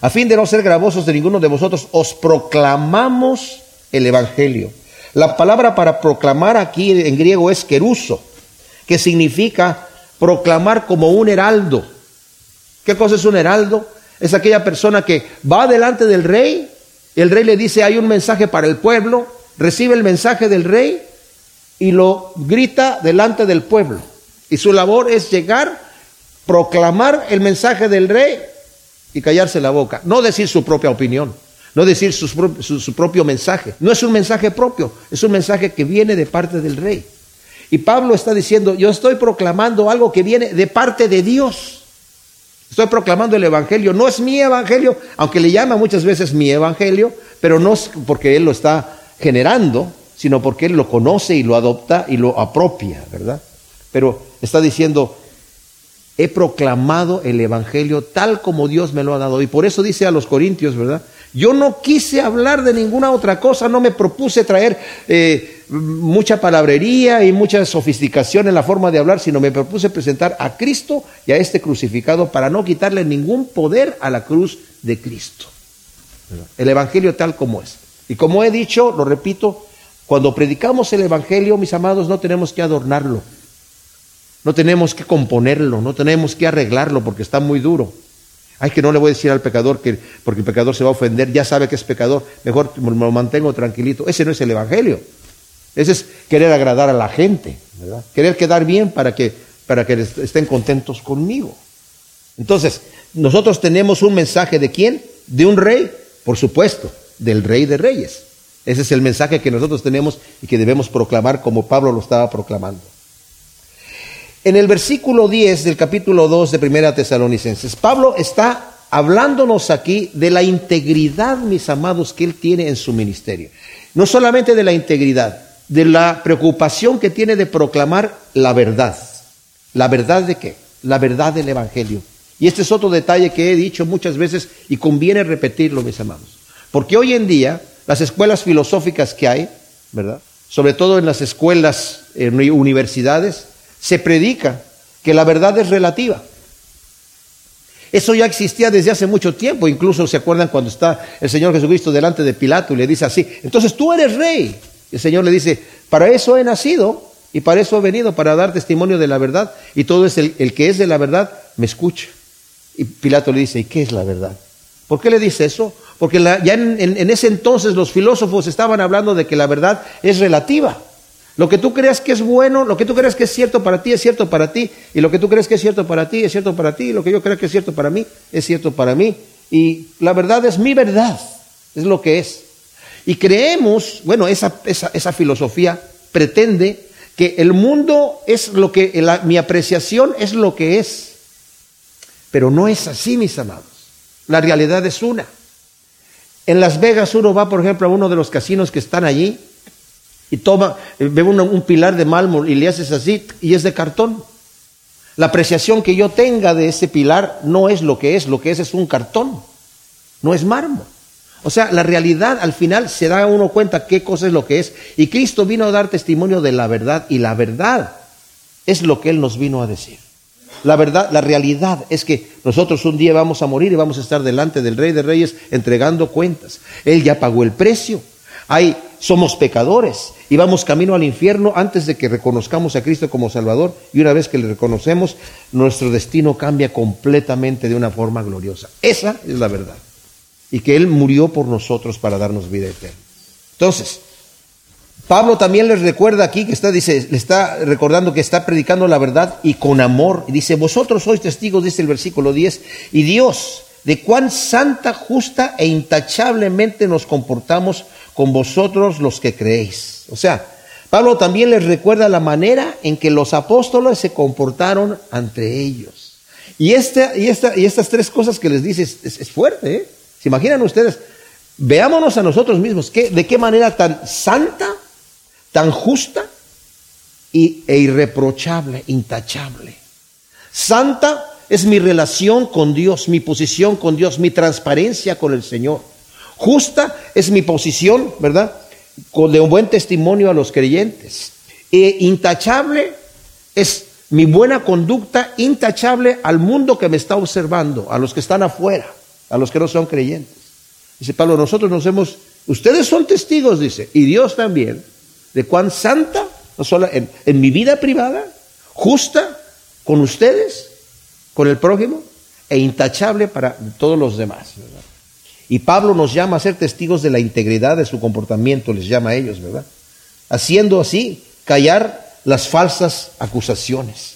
[0.00, 3.60] a fin de no ser gravosos de ninguno de vosotros, os proclamamos
[3.92, 4.70] el Evangelio.
[5.14, 8.20] La palabra para proclamar aquí en griego es queruso,
[8.86, 9.86] que significa
[10.18, 11.86] proclamar como un heraldo.
[12.84, 13.88] ¿Qué cosa es un heraldo?
[14.18, 16.68] Es aquella persona que va delante del rey,
[17.14, 19.26] y el rey le dice, hay un mensaje para el pueblo,
[19.58, 21.02] recibe el mensaje del rey
[21.78, 24.00] y lo grita delante del pueblo.
[24.50, 25.80] Y su labor es llegar,
[26.46, 28.38] proclamar el mensaje del rey
[29.12, 31.34] y callarse la boca, no decir su propia opinión,
[31.74, 33.74] no decir su, propio mensaje.
[33.80, 37.04] No es un mensaje propio, es un mensaje que viene de parte del rey.
[37.70, 41.82] Y Pablo está diciendo, yo estoy proclamando algo que viene de parte de Dios.
[42.70, 43.92] Estoy proclamando el Evangelio.
[43.92, 48.36] No es mi Evangelio, aunque le llama muchas veces mi Evangelio, pero no es porque
[48.36, 53.04] él lo está generando, sino porque él lo conoce y lo adopta y lo apropia,
[53.10, 53.40] ¿verdad?
[53.92, 55.16] Pero está diciendo,
[56.16, 59.42] he proclamado el Evangelio tal como Dios me lo ha dado.
[59.42, 61.02] Y por eso dice a los Corintios, ¿verdad?
[61.32, 67.24] Yo no quise hablar de ninguna otra cosa, no me propuse traer eh, mucha palabrería
[67.24, 71.32] y mucha sofisticación en la forma de hablar, sino me propuse presentar a Cristo y
[71.32, 75.46] a este crucificado para no quitarle ningún poder a la cruz de Cristo.
[76.56, 77.83] El Evangelio tal como es.
[78.08, 79.66] Y como he dicho, lo repito,
[80.06, 83.22] cuando predicamos el Evangelio, mis amados, no tenemos que adornarlo,
[84.44, 87.92] no tenemos que componerlo, no tenemos que arreglarlo porque está muy duro.
[88.58, 90.90] Ay, que no le voy a decir al pecador que porque el pecador se va
[90.90, 94.06] a ofender, ya sabe que es pecador, mejor me lo mantengo tranquilito.
[94.06, 95.00] Ese no es el Evangelio.
[95.74, 97.58] Ese es querer agradar a la gente.
[98.14, 99.32] Querer quedar bien para que,
[99.66, 101.56] para que estén contentos conmigo.
[102.38, 102.82] Entonces,
[103.14, 105.02] nosotros tenemos un mensaje de quién?
[105.26, 105.90] De un rey,
[106.22, 108.22] por supuesto del Rey de Reyes.
[108.66, 112.30] Ese es el mensaje que nosotros tenemos y que debemos proclamar como Pablo lo estaba
[112.30, 112.80] proclamando.
[114.42, 120.30] En el versículo 10 del capítulo 2 de Primera Tesalonicenses, Pablo está hablándonos aquí de
[120.30, 123.48] la integridad, mis amados, que él tiene en su ministerio.
[123.94, 128.96] No solamente de la integridad, de la preocupación que tiene de proclamar la verdad.
[129.72, 130.56] ¿La verdad de qué?
[130.82, 132.02] La verdad del Evangelio.
[132.38, 136.33] Y este es otro detalle que he dicho muchas veces y conviene repetirlo, mis amados.
[136.74, 139.48] Porque hoy en día las escuelas filosóficas que hay,
[139.92, 140.20] ¿verdad?
[140.48, 143.44] Sobre todo en las escuelas, universidades,
[143.80, 144.60] se predica
[145.04, 146.20] que la verdad es relativa.
[147.92, 151.92] Eso ya existía desde hace mucho tiempo, incluso se acuerdan cuando está el Señor Jesucristo
[151.92, 154.56] delante de Pilato y le dice así, entonces tú eres rey.
[154.90, 158.52] el Señor le dice, para eso he nacido y para eso he venido, para dar
[158.52, 159.52] testimonio de la verdad.
[159.76, 162.08] Y todo es el, el que es de la verdad, me escucha.
[162.76, 164.36] Y Pilato le dice, ¿y qué es la verdad?
[164.88, 165.72] ¿Por qué le dice eso?
[165.98, 170.78] Porque ya en, ese entonces los filósofos estaban hablando de que la verdad es relativa.
[171.36, 173.82] Lo que tú creas que es bueno, lo que tú creas que es cierto para
[173.82, 174.70] ti, es cierto para ti.
[174.92, 176.84] Y lo que tú crees que es cierto para ti, es cierto para ti.
[176.84, 179.16] Y lo que yo creo que es cierto para mí, es cierto para mí.
[179.50, 181.18] Y la verdad es mi verdad,
[181.74, 182.40] es lo que es.
[183.06, 185.80] Y creemos, bueno, esa, esa, filosofía
[186.10, 191.10] pretende que el mundo es lo que, mi apreciación es lo que es.
[192.30, 193.64] Pero no es así, mis amados.
[194.26, 195.26] La realidad es una.
[196.46, 199.38] En Las Vegas uno va, por ejemplo, a uno de los casinos que están allí
[200.30, 204.22] y toma, ve un pilar de mármol y le haces así y es de cartón.
[205.16, 208.50] La apreciación que yo tenga de ese pilar no es lo que es, lo que
[208.50, 209.40] es es un cartón,
[210.22, 210.84] no es mármol.
[211.44, 214.58] O sea, la realidad al final se da uno cuenta qué cosa es lo que
[214.58, 214.72] es.
[214.96, 217.96] Y Cristo vino a dar testimonio de la verdad y la verdad
[218.66, 219.98] es lo que Él nos vino a decir.
[220.64, 224.00] La verdad, la realidad es que nosotros un día vamos a morir y vamos a
[224.00, 226.60] estar delante del Rey de Reyes entregando cuentas.
[226.84, 228.00] Él ya pagó el precio.
[228.48, 233.30] Hay, somos pecadores y vamos camino al infierno antes de que reconozcamos a Cristo como
[233.30, 235.16] Salvador y una vez que le reconocemos,
[235.52, 238.68] nuestro destino cambia completamente de una forma gloriosa.
[238.82, 239.76] Esa es la verdad.
[240.50, 242.96] Y que Él murió por nosotros para darnos vida eterna.
[243.52, 244.00] Entonces,
[245.08, 248.96] Pablo también les recuerda aquí que está, dice, le está recordando que está predicando la
[248.96, 250.24] verdad y con amor.
[250.28, 252.60] Dice, vosotros sois testigos, dice el versículo 10,
[252.92, 260.04] y Dios, de cuán santa, justa e intachablemente nos comportamos con vosotros los que creéis.
[260.10, 260.46] O sea,
[260.88, 266.14] Pablo también les recuerda la manera en que los apóstoles se comportaron entre ellos.
[266.56, 269.76] Y, esta, y, y estas tres cosas que les dice es, fuerte.
[269.76, 269.88] ¿eh?
[270.22, 270.98] ¿Se imaginan ustedes?
[271.58, 274.74] Veámonos a nosotros mismos, ¿de qué manera tan santa
[275.54, 276.26] tan justa
[277.32, 279.72] y, e irreprochable, intachable.
[280.50, 285.80] Santa es mi relación con Dios, mi posición con Dios, mi transparencia con el Señor.
[286.36, 288.52] Justa es mi posición, ¿verdad?
[289.12, 291.30] Con, de un buen testimonio a los creyentes.
[291.70, 292.92] E intachable
[293.54, 298.42] es mi buena conducta, intachable al mundo que me está observando, a los que están
[298.42, 298.92] afuera,
[299.30, 300.34] a los que no son creyentes.
[300.98, 302.16] Dice Pablo, nosotros nos hemos,
[302.48, 304.84] ustedes son testigos, dice, y Dios también,
[305.34, 308.24] de cuán santa, no solo en, mi vida privada,
[308.72, 309.36] justa
[309.82, 310.68] con ustedes,
[311.34, 312.02] con el prójimo,
[312.48, 314.54] e intachable para todos los demás.
[315.48, 319.10] Y Pablo nos llama a ser testigos de la integridad de su comportamiento, les llama
[319.10, 319.66] a ellos, ¿verdad?
[320.30, 324.14] Haciendo así callar las falsas acusaciones.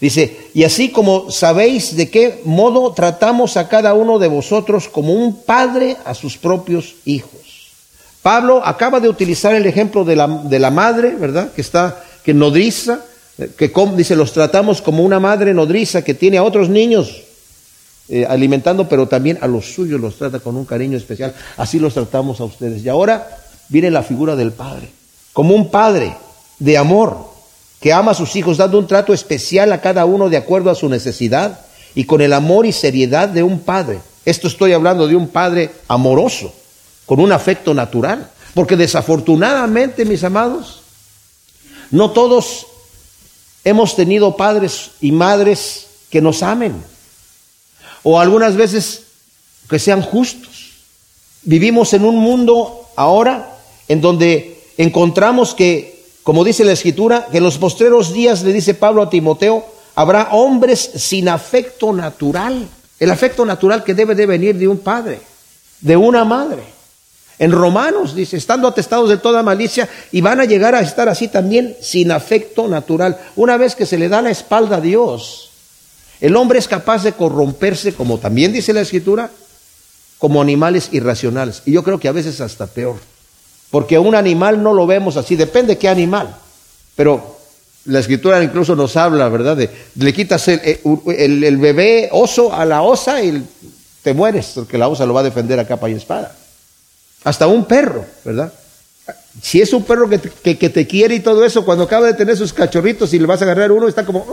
[0.00, 5.12] Dice, y así como sabéis de qué modo tratamos a cada uno de vosotros como
[5.12, 7.49] un padre a sus propios hijos.
[8.22, 11.52] Pablo acaba de utilizar el ejemplo de la, de la madre, ¿verdad?
[11.52, 13.00] Que está, que nodriza,
[13.56, 17.22] que dice, los tratamos como una madre nodriza que tiene a otros niños
[18.10, 21.34] eh, alimentando, pero también a los suyos los trata con un cariño especial.
[21.56, 22.84] Así los tratamos a ustedes.
[22.84, 23.26] Y ahora
[23.68, 24.90] viene la figura del padre,
[25.32, 26.14] como un padre
[26.58, 27.30] de amor,
[27.80, 30.74] que ama a sus hijos, dando un trato especial a cada uno de acuerdo a
[30.74, 31.60] su necesidad
[31.94, 34.00] y con el amor y seriedad de un padre.
[34.26, 36.52] Esto estoy hablando de un padre amoroso
[37.10, 38.30] con un afecto natural.
[38.54, 40.82] Porque desafortunadamente, mis amados,
[41.90, 42.68] no todos
[43.64, 46.84] hemos tenido padres y madres que nos amen.
[48.04, 49.02] O algunas veces
[49.68, 50.70] que sean justos.
[51.42, 57.44] Vivimos en un mundo ahora en donde encontramos que, como dice la escritura, que en
[57.44, 62.68] los postreros días, le dice Pablo a Timoteo, habrá hombres sin afecto natural.
[63.00, 65.20] El afecto natural que debe de venir de un padre,
[65.80, 66.78] de una madre.
[67.40, 71.26] En Romanos dice, estando atestados de toda malicia y van a llegar a estar así
[71.26, 73.18] también sin afecto natural.
[73.34, 75.48] Una vez que se le da la espalda a Dios,
[76.20, 79.30] el hombre es capaz de corromperse, como también dice la escritura,
[80.18, 81.62] como animales irracionales.
[81.64, 82.96] Y yo creo que a veces hasta peor.
[83.70, 86.36] Porque un animal no lo vemos así, depende qué animal.
[86.94, 87.38] Pero
[87.86, 89.56] la escritura incluso nos habla, ¿verdad?
[89.56, 90.60] De, le quitas el,
[91.16, 93.42] el, bebé oso a la osa y
[94.02, 96.36] te mueres, porque la osa lo va a defender a capa y espada.
[97.24, 98.52] Hasta un perro, ¿verdad?
[99.42, 102.36] Si es un perro que te, te quiere y todo eso, cuando acaba de tener
[102.36, 104.26] sus cachorritos y le vas a agarrar uno, está como,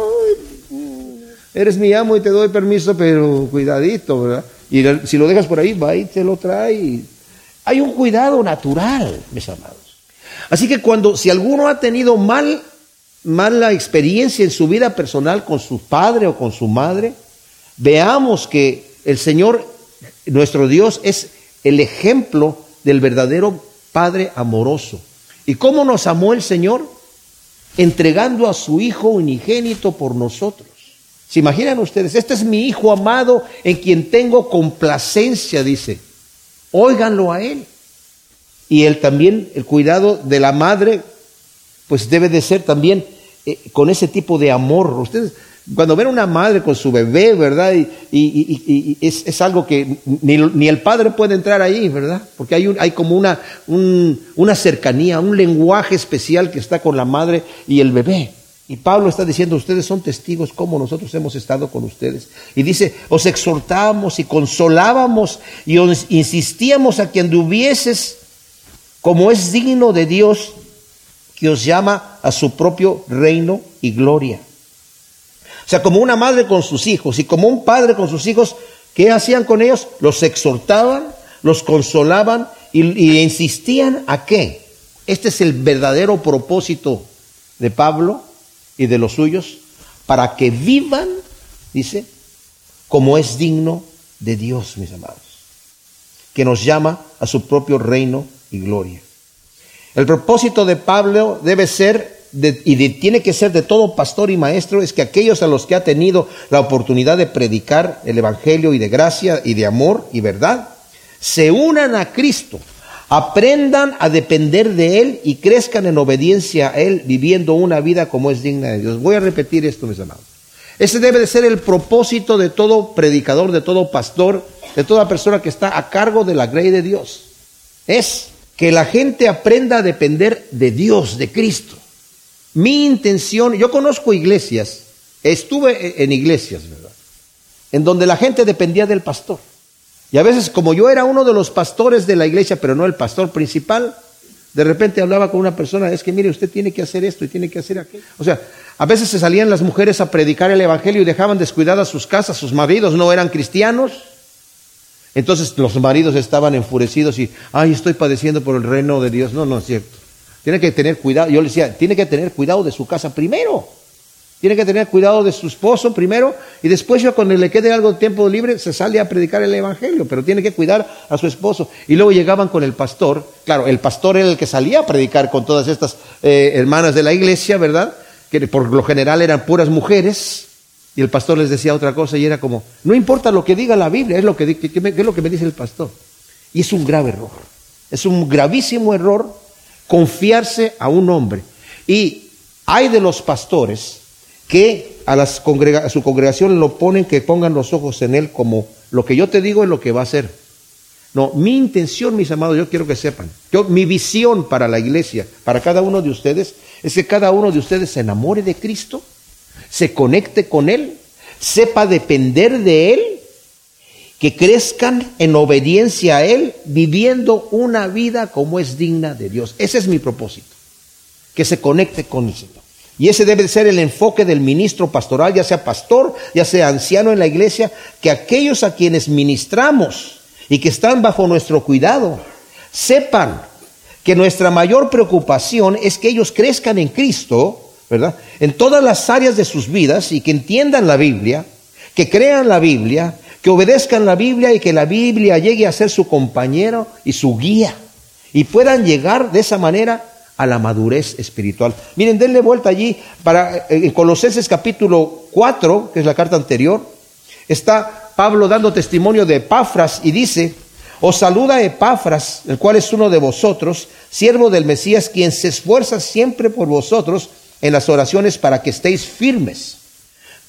[1.53, 4.45] eres mi amo y te doy permiso, pero cuidadito, ¿verdad?
[4.69, 7.01] Y si lo dejas por ahí, va y te lo trae.
[7.65, 9.97] Hay un cuidado natural, mis amados.
[10.49, 12.61] Así que cuando, si alguno ha tenido mal,
[13.23, 17.13] mala experiencia en su vida personal con su padre o con su madre,
[17.77, 19.65] veamos que el Señor,
[20.25, 21.29] nuestro Dios, es
[21.63, 25.01] el ejemplo del verdadero Padre amoroso.
[25.45, 26.89] ¿Y cómo nos amó el Señor?
[27.75, 30.69] Entregando a su Hijo unigénito por nosotros.
[31.29, 32.15] ¿Se imaginan ustedes?
[32.15, 35.99] Este es mi Hijo amado en quien tengo complacencia, dice.
[36.71, 37.65] Óiganlo a Él.
[38.69, 41.01] Y Él también, el cuidado de la madre,
[41.89, 43.05] pues debe de ser también
[43.45, 44.93] eh, con ese tipo de amor.
[44.93, 45.33] Ustedes,
[45.75, 47.73] cuando ven una madre con su bebé, ¿verdad?
[48.11, 52.21] Y, es, algo que ni, el padre puede entrar ahí, ¿verdad?
[52.37, 53.39] Porque hay, hay como una,
[54.35, 58.31] una cercanía, un lenguaje especial que está con la madre y el bebé.
[58.69, 62.27] Y Pablo está diciendo, ustedes son testigos como nosotros hemos estado con ustedes.
[62.55, 68.17] Y dice, os exhortábamos y consolábamos y os insistíamos a que anduvieses
[69.01, 70.53] como es digno de Dios
[71.35, 74.41] que os llama a su propio reino y gloria.
[75.67, 78.55] Sea, como una madre con sus hijos y como un padre con sus hijos,
[78.93, 79.87] ¿qué hacían con ellos?
[79.99, 84.65] Los exhortaban, los consolaban y, y insistían a qué.
[85.07, 87.03] Este es el verdadero propósito
[87.59, 88.21] de Pablo
[88.77, 89.57] y de los suyos,
[90.05, 91.09] para que vivan,
[91.73, 92.05] dice,
[92.87, 93.83] como es digno
[94.19, 95.19] de Dios, mis amados,
[96.33, 99.01] que nos llama a su propio reino y gloria.
[99.95, 104.81] El propósito de Pablo debe ser y tiene que ser de todo pastor y maestro
[104.81, 108.79] es que aquellos a los que ha tenido la oportunidad de predicar el Evangelio y
[108.79, 110.69] de gracia y de amor y verdad,
[111.19, 112.59] se unan a Cristo
[113.09, 118.31] aprendan a depender de Él y crezcan en obediencia a Él, viviendo una vida como
[118.31, 119.01] es digna de Dios.
[119.01, 120.23] Voy a repetir esto, mis amados.
[120.79, 125.41] Ese debe de ser el propósito de todo predicador, de todo pastor, de toda persona
[125.41, 127.23] que está a cargo de la grey de Dios.
[127.87, 131.77] Es que la gente aprenda a depender de Dios, de Cristo.
[132.57, 134.79] Mi intención, yo conozco iglesias,
[135.21, 136.89] estuve en iglesias, ¿verdad?
[137.71, 139.37] En donde la gente dependía del pastor.
[140.11, 142.87] Y a veces, como yo era uno de los pastores de la iglesia, pero no
[142.87, 143.95] el pastor principal,
[144.53, 147.27] de repente hablaba con una persona, es que mire, usted tiene que hacer esto y
[147.27, 148.03] tiene que hacer aquello.
[148.17, 148.41] O sea,
[148.79, 152.37] a veces se salían las mujeres a predicar el Evangelio y dejaban descuidadas sus casas,
[152.37, 153.91] sus maridos no eran cristianos.
[155.13, 159.31] Entonces los maridos estaban enfurecidos y, ay, estoy padeciendo por el reino de Dios.
[159.31, 160.06] No, no es cierto.
[160.47, 161.29] Tiene que tener cuidado.
[161.29, 163.67] Yo le decía, tiene que tener cuidado de su casa primero.
[164.39, 166.33] Tiene que tener cuidado de su esposo primero
[166.63, 169.53] y después ya cuando le quede algo de tiempo libre se sale a predicar el
[169.53, 171.69] Evangelio, pero tiene que cuidar a su esposo.
[171.89, 175.29] Y luego llegaban con el pastor, claro, el pastor era el que salía a predicar
[175.29, 177.93] con todas estas eh, hermanas de la iglesia, ¿verdad?
[178.31, 180.45] Que por lo general eran puras mujeres
[180.95, 183.75] y el pastor les decía otra cosa y era como, no importa lo que diga
[183.75, 185.89] la Biblia, es lo que, es lo que me dice el pastor.
[186.53, 187.31] Y es un grave error,
[187.91, 189.45] es un gravísimo error
[189.87, 191.41] confiarse a un hombre.
[191.87, 192.29] Y
[192.65, 194.01] hay de los pastores
[194.47, 198.67] que a, las a su congregación lo ponen, que pongan los ojos en él como
[198.91, 200.29] lo que yo te digo es lo que va a hacer.
[201.13, 205.25] No, mi intención, mis amados, yo quiero que sepan, yo, mi visión para la iglesia,
[205.43, 209.01] para cada uno de ustedes, es que cada uno de ustedes se enamore de Cristo,
[209.69, 210.97] se conecte con Él,
[211.39, 213.16] sepa depender de Él,
[214.19, 219.55] que crezcan en obediencia a Él, viviendo una vida como es digna de Dios.
[219.59, 220.47] Ese es mi propósito,
[221.35, 222.57] que se conecte con el Señor.
[222.99, 227.11] Y ese debe ser el enfoque del ministro pastoral, ya sea pastor, ya sea anciano
[227.11, 232.19] en la iglesia, que aquellos a quienes ministramos y que están bajo nuestro cuidado,
[232.71, 233.41] sepan
[234.03, 238.15] que nuestra mayor preocupación es que ellos crezcan en Cristo, ¿verdad?
[238.39, 241.45] En todas las áreas de sus vidas y que entiendan la Biblia,
[241.93, 243.15] que crean la Biblia,
[243.47, 247.37] que obedezcan la Biblia y que la Biblia llegue a ser su compañero y su
[247.37, 247.73] guía.
[248.33, 250.03] Y puedan llegar de esa manera
[250.35, 251.73] a la madurez espiritual.
[251.95, 256.81] Miren, denle vuelta allí para eh, en Colosenses capítulo 4, que es la carta anterior,
[257.47, 260.53] está Pablo dando testimonio de Epafras y dice,
[260.99, 266.01] os saluda Epafras, el cual es uno de vosotros, siervo del Mesías, quien se esfuerza
[266.01, 267.29] siempre por vosotros
[267.61, 269.77] en las oraciones para que estéis firmes,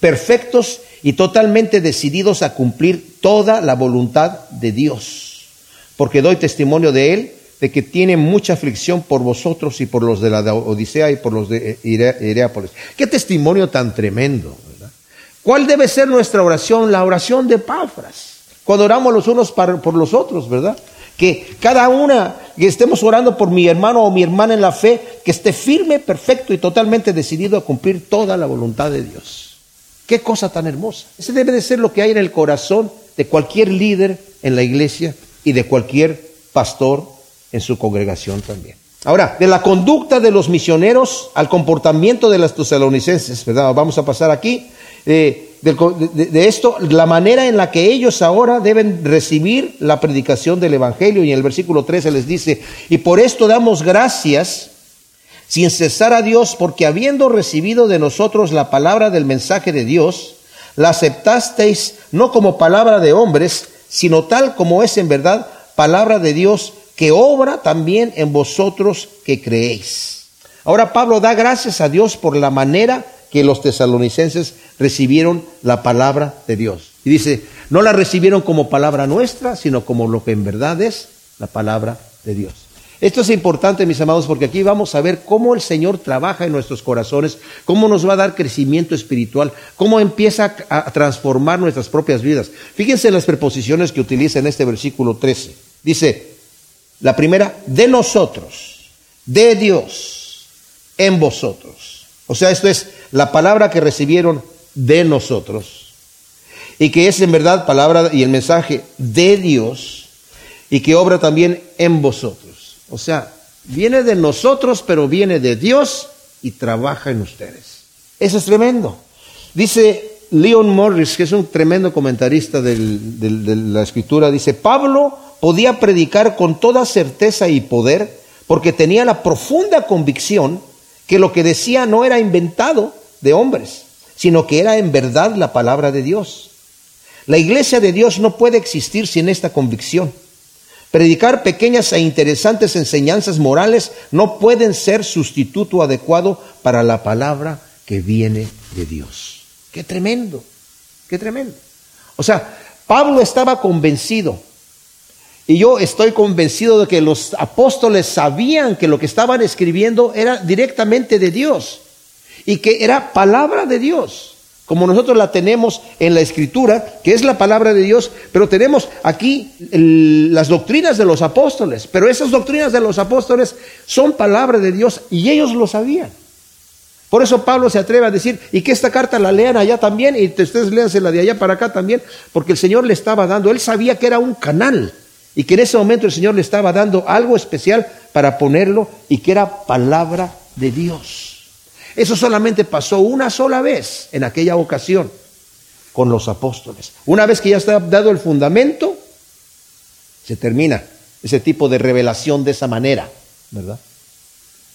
[0.00, 5.46] perfectos y totalmente decididos a cumplir toda la voluntad de Dios.
[5.96, 10.20] Porque doy testimonio de él de que tiene mucha aflicción por vosotros y por los
[10.20, 12.70] de la Odisea y por los de Ireápolis.
[12.96, 14.56] Qué testimonio tan tremendo.
[15.42, 16.92] ¿Cuál debe ser nuestra oración?
[16.92, 18.38] La oración de Páfras.
[18.64, 20.76] Cuando oramos los unos por los otros, ¿verdad?
[21.16, 25.00] Que cada una, que estemos orando por mi hermano o mi hermana en la fe,
[25.24, 29.47] que esté firme, perfecto y totalmente decidido a cumplir toda la voluntad de Dios.
[30.08, 31.06] Qué cosa tan hermosa.
[31.18, 34.62] Ese debe de ser lo que hay en el corazón de cualquier líder en la
[34.62, 36.18] iglesia y de cualquier
[36.54, 37.04] pastor
[37.52, 38.76] en su congregación también.
[39.04, 43.74] Ahora, de la conducta de los misioneros al comportamiento de los tesalonicenses, ¿verdad?
[43.74, 44.68] Vamos a pasar aquí.
[45.04, 50.72] Eh, de, esto, la manera en la que ellos ahora deben recibir la predicación del
[50.72, 51.22] Evangelio.
[51.22, 54.70] Y en el versículo 13 les dice, y por esto damos gracias
[55.48, 60.34] sin cesar a Dios, porque habiendo recibido de nosotros la palabra del mensaje de Dios,
[60.76, 66.34] la aceptasteis no como palabra de hombres, sino tal como es en verdad palabra de
[66.34, 70.26] Dios que obra también en vosotros que creéis.
[70.64, 76.34] Ahora Pablo da gracias a Dios por la manera que los tesalonicenses recibieron la palabra
[76.46, 76.90] de Dios.
[77.04, 81.08] Y dice, no la recibieron como palabra nuestra, sino como lo que en verdad es
[81.38, 82.67] la palabra de Dios.
[83.00, 86.52] Esto es importante, mis amados, porque aquí vamos a ver cómo el Señor trabaja en
[86.52, 92.22] nuestros corazones, cómo nos va a dar crecimiento espiritual, cómo empieza a transformar nuestras propias
[92.22, 92.50] vidas.
[92.74, 95.54] Fíjense en las preposiciones que utiliza en este versículo 13.
[95.84, 96.32] Dice,
[97.00, 98.90] la primera, de nosotros,
[99.24, 100.46] de Dios,
[100.96, 102.06] en vosotros.
[102.26, 104.42] O sea, esto es la palabra que recibieron
[104.74, 105.94] de nosotros
[106.78, 110.08] y que es en verdad palabra y el mensaje de Dios
[110.70, 112.47] y que obra también en vosotros.
[112.90, 113.32] O sea,
[113.64, 116.08] viene de nosotros, pero viene de Dios
[116.42, 117.82] y trabaja en ustedes.
[118.18, 118.98] Eso es tremendo.
[119.54, 126.36] Dice Leon Morris, que es un tremendo comentarista de la escritura, dice, Pablo podía predicar
[126.36, 130.60] con toda certeza y poder porque tenía la profunda convicción
[131.06, 133.84] que lo que decía no era inventado de hombres,
[134.16, 136.50] sino que era en verdad la palabra de Dios.
[137.26, 140.12] La iglesia de Dios no puede existir sin esta convicción.
[140.90, 148.00] Predicar pequeñas e interesantes enseñanzas morales no pueden ser sustituto adecuado para la palabra que
[148.00, 149.42] viene de Dios.
[149.70, 150.42] Qué tremendo,
[151.08, 151.54] qué tremendo.
[152.16, 154.40] O sea, Pablo estaba convencido,
[155.48, 160.36] y yo estoy convencido de que los apóstoles sabían que lo que estaban escribiendo era
[160.36, 161.80] directamente de Dios
[162.44, 164.34] y que era palabra de Dios
[164.68, 168.90] como nosotros la tenemos en la escritura, que es la palabra de Dios, pero tenemos
[169.02, 173.56] aquí las doctrinas de los apóstoles, pero esas doctrinas de los apóstoles
[173.86, 176.10] son palabra de Dios y ellos lo sabían.
[177.08, 180.14] Por eso Pablo se atreve a decir, y que esta carta la lean allá también,
[180.14, 182.02] y ustedes léanse la de allá para acá también,
[182.34, 184.92] porque el Señor le estaba dando, él sabía que era un canal,
[185.34, 189.16] y que en ese momento el Señor le estaba dando algo especial para ponerlo, y
[189.18, 191.37] que era palabra de Dios.
[191.98, 195.10] Eso solamente pasó una sola vez en aquella ocasión
[195.92, 196.92] con los apóstoles.
[197.06, 198.96] Una vez que ya está dado el fundamento,
[200.24, 200.84] se termina
[201.24, 203.10] ese tipo de revelación de esa manera,
[203.50, 203.80] ¿verdad?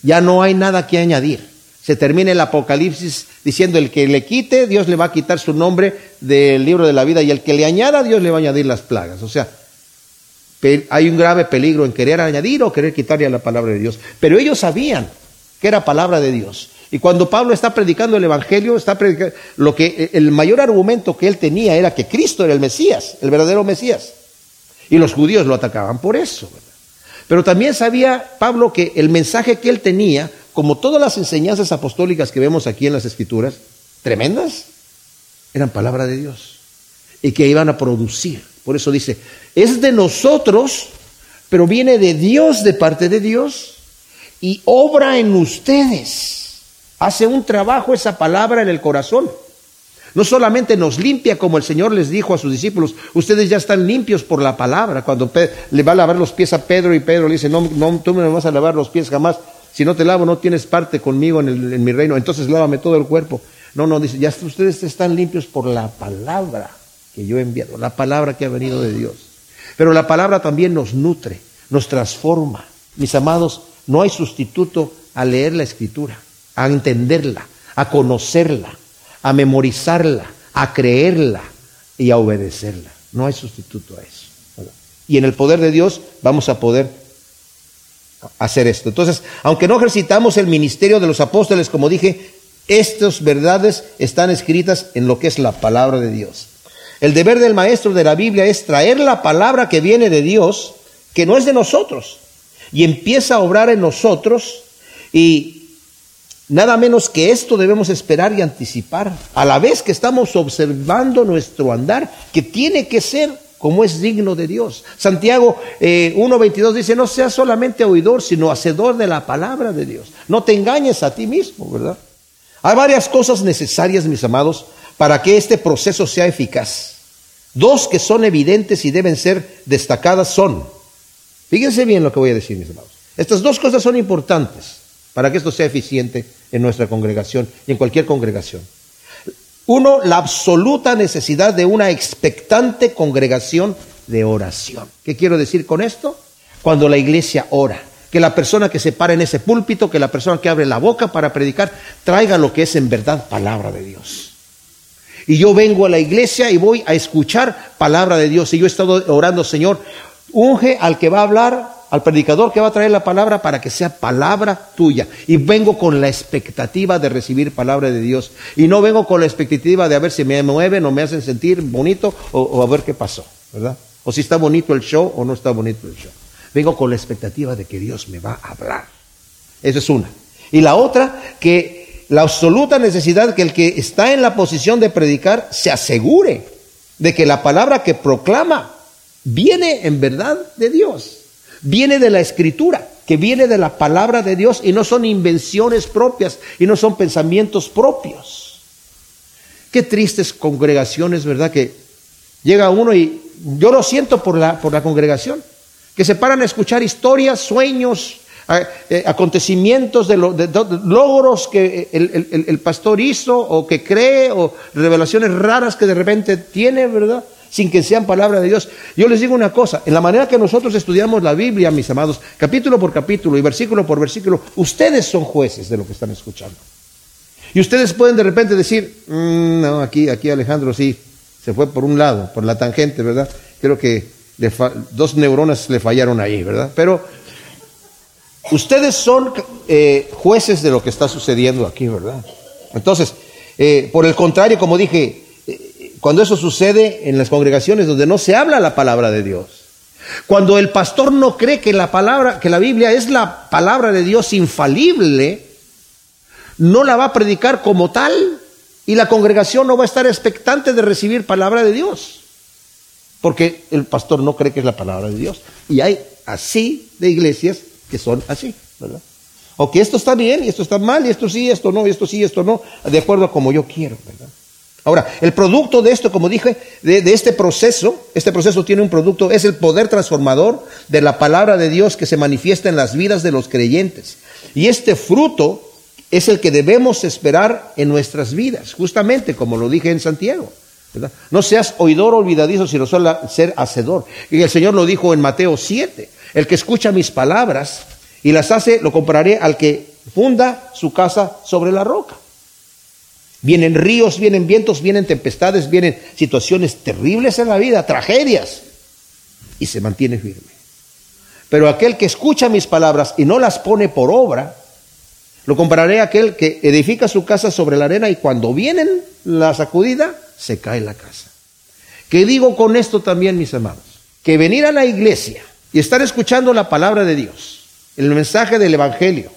[0.02, 1.50] Ya no hay nada que añadir.
[1.82, 5.54] Se termina el Apocalipsis diciendo el que le quite, Dios le va a quitar su
[5.54, 8.42] nombre del libro de la vida y el que le añada, Dios le va a
[8.42, 9.24] añadir las plagas.
[9.24, 9.48] O sea,
[10.90, 13.98] hay un grave peligro en querer añadir o querer quitarle a la palabra de Dios.
[14.20, 15.10] Pero ellos sabían
[15.62, 16.72] que era palabra de Dios.
[16.94, 21.28] Y cuando Pablo está predicando el Evangelio, está predicando, lo que el mayor argumento que
[21.28, 24.14] él tenía era que Cristo era el Mesías, el verdadero Mesías.
[24.92, 26.48] Y los judíos lo atacaban por eso.
[27.28, 32.32] Pero también sabía Pablo que el mensaje que él tenía, como todas las enseñanzas apostólicas
[32.32, 33.56] que vemos aquí en las Escrituras,
[34.04, 34.66] tremendas,
[35.52, 36.60] eran palabra de Dios.
[37.24, 38.44] Y que iban a producir.
[38.64, 39.18] Por eso dice,
[39.56, 40.90] es de nosotros,
[41.50, 43.78] pero viene de Dios, de parte de Dios,
[44.42, 46.43] y obra en ustedes
[47.06, 49.30] hace un trabajo esa palabra en el corazón.
[50.16, 53.86] No solamente nos limpia como el Señor les dijo a sus discípulos, ustedes ya están
[53.88, 55.04] limpios por la palabra.
[55.04, 55.30] Cuando
[55.72, 58.14] le va a lavar los pies a Pedro y Pedro le dice, no, no tú
[58.14, 59.38] me vas a lavar los pies jamás.
[59.74, 62.96] Si no te lavo no tienes parte conmigo en, en mi reino, entonces lávame todo
[62.96, 63.42] el cuerpo.
[63.74, 66.70] No, no, dice, ya ustedes están limpios por la palabra
[67.14, 69.14] que yo he enviado, la palabra que ha venido de Dios.
[69.76, 72.64] Pero la palabra también nos nutre, nos transforma.
[72.96, 76.18] Mis amados, no hay sustituto a leer la escritura
[76.56, 78.78] a entenderla, a conocerla,
[79.22, 81.42] a memorizarla, a creerla
[81.98, 82.92] y a obedecerla.
[83.12, 84.24] No hay sustituto a eso.
[85.08, 86.90] Y en el poder de Dios vamos a poder
[88.40, 88.90] hacer esto.
[88.90, 92.34] Entonces, aunque no ejercitamos el ministerio de los apóstoles, como dije,
[92.68, 96.48] estas verdades están escritas en lo que es la palabra de Dios.
[97.02, 100.76] El deber del maestro de la Biblia es traer la palabra que viene de Dios,
[101.14, 102.20] que no es de nosotros,
[102.72, 104.64] y empieza a obrar en nosotros
[105.12, 105.63] y
[106.54, 111.72] Nada menos que esto debemos esperar y anticipar, a la vez que estamos observando nuestro
[111.72, 114.84] andar, que tiene que ser como es digno de Dios.
[114.96, 120.10] Santiago 1.22 eh, dice, no seas solamente oidor, sino hacedor de la palabra de Dios.
[120.28, 121.98] No te engañes a ti mismo, ¿verdad?
[122.62, 126.98] Hay varias cosas necesarias, mis amados, para que este proceso sea eficaz.
[127.56, 130.64] Dos que son evidentes y deben ser destacadas son,
[131.50, 132.92] fíjense bien lo que voy a decir, mis amados.
[133.18, 134.84] Estas dos cosas son importantes
[135.16, 138.62] para que esto sea eficiente en nuestra congregación y en cualquier congregación.
[139.66, 143.76] Uno, la absoluta necesidad de una expectante congregación
[144.08, 144.88] de oración.
[145.04, 146.18] ¿Qué quiero decir con esto?
[146.62, 147.82] Cuando la iglesia ora,
[148.12, 150.78] que la persona que se para en ese púlpito, que la persona que abre la
[150.78, 151.72] boca para predicar,
[152.04, 154.34] traiga lo que es en verdad palabra de Dios.
[155.26, 158.54] Y yo vengo a la iglesia y voy a escuchar palabra de Dios.
[158.54, 159.80] Y yo he estado orando, Señor,
[160.34, 163.62] unge al que va a hablar al predicador que va a traer la palabra para
[163.62, 165.08] que sea palabra tuya.
[165.28, 168.32] Y vengo con la expectativa de recibir palabra de Dios.
[168.56, 171.22] Y no vengo con la expectativa de a ver si me mueven o me hacen
[171.22, 173.78] sentir bonito o, a ver qué pasó, ¿verdad?
[174.06, 176.12] O si está bonito el show o no está bonito el show.
[176.52, 178.86] vengo con la expectativa de que Dios me va a hablar.
[179.62, 180.10] Esa es una.
[180.52, 184.90] Y la otra, que la absoluta necesidad que el que está en la posición de
[184.90, 186.48] predicar se asegure
[186.98, 188.72] de que la palabra que proclama
[189.24, 191.18] viene en verdad de Dios,
[191.62, 195.88] viene de la escritura, que viene de la palabra de Dios y no son invenciones
[195.88, 198.62] propias y no son pensamientos propios.
[199.72, 201.52] Qué tristes congregaciones, ¿verdad?
[201.52, 201.74] Que
[202.44, 203.22] llega uno y
[203.58, 205.44] yo lo siento por la, por la congregación,
[205.96, 208.22] que se paran a escuchar historias, sueños,
[208.90, 215.86] eh, acontecimientos de, logros que el, pastor hizo o que cree o revelaciones raras que
[215.86, 217.24] de repente tiene, ¿verdad?
[217.54, 218.68] Sin que sean palabra de Dios.
[218.98, 222.20] Yo les digo una cosa, en la manera que nosotros estudiamos la Biblia, mis amados,
[222.38, 226.56] capítulo por capítulo y versículo por versículo, ustedes son jueces de lo que están escuchando.
[227.54, 230.98] Y ustedes pueden de repente decir, mm, no, aquí, aquí Alejandro sí,
[231.46, 233.30] se fue por un lado, por la tangente, ¿verdad?
[233.62, 234.08] Creo que
[234.92, 236.72] dos neuronas le fallaron ahí, ¿verdad?
[236.74, 237.02] Pero
[238.52, 239.34] Ustedes son
[239.68, 242.24] eh, jueces de lo que está sucediendo aquí, ¿verdad?
[242.74, 243.14] Entonces,
[243.58, 245.23] eh, por el contrario, como dije,
[246.04, 249.46] cuando eso sucede en las congregaciones donde no se habla la palabra de Dios,
[250.28, 254.04] cuando el pastor no cree que la palabra, que la Biblia es la palabra de
[254.04, 255.46] Dios infalible,
[256.58, 258.38] no la va a predicar como tal
[258.86, 262.20] y la congregación no va a estar expectante de recibir palabra de Dios,
[263.22, 265.40] porque el pastor no cree que es la palabra de Dios.
[265.70, 269.00] Y hay así de iglesias que son así, ¿verdad?
[269.56, 271.92] O que esto está bien y esto está mal y esto sí, esto no, y
[271.92, 274.28] esto sí, esto no, de acuerdo a como yo quiero, ¿verdad?
[274.86, 279.32] Ahora, el producto de esto, como dije, de, este proceso, este proceso tiene un producto,
[279.32, 283.24] es el poder transformador de la palabra de Dios que se manifiesta en las vidas
[283.24, 284.18] de los creyentes.
[284.54, 285.62] Y este fruto
[286.12, 290.52] es el que debemos esperar en nuestras vidas, justamente como lo dije en Santiago.
[290.94, 291.12] ¿verdad?
[291.32, 294.06] No seas oidor olvidadizo, sino solo ser hacedor.
[294.30, 296.10] Y el Señor lo dijo en Mateo 7.
[296.34, 297.84] El que escucha mis palabras
[298.22, 302.16] y las hace, lo compararé al que funda su casa sobre la roca.
[303.44, 308.62] Vienen ríos, vienen vientos, vienen tempestades, vienen situaciones terribles en la vida, tragedias,
[309.60, 310.54] y se mantiene firme.
[311.50, 314.56] Pero aquel que escucha mis palabras y no las pone por obra,
[315.46, 319.54] lo compararé a aquel que edifica su casa sobre la arena y cuando vienen la
[319.54, 321.30] sacudida, se cae la casa.
[322.08, 323.84] ¿Qué digo con esto también, mis amados?
[324.24, 327.66] Que venir a la iglesia y estar escuchando la palabra de Dios,
[327.98, 329.32] el mensaje del Evangelio,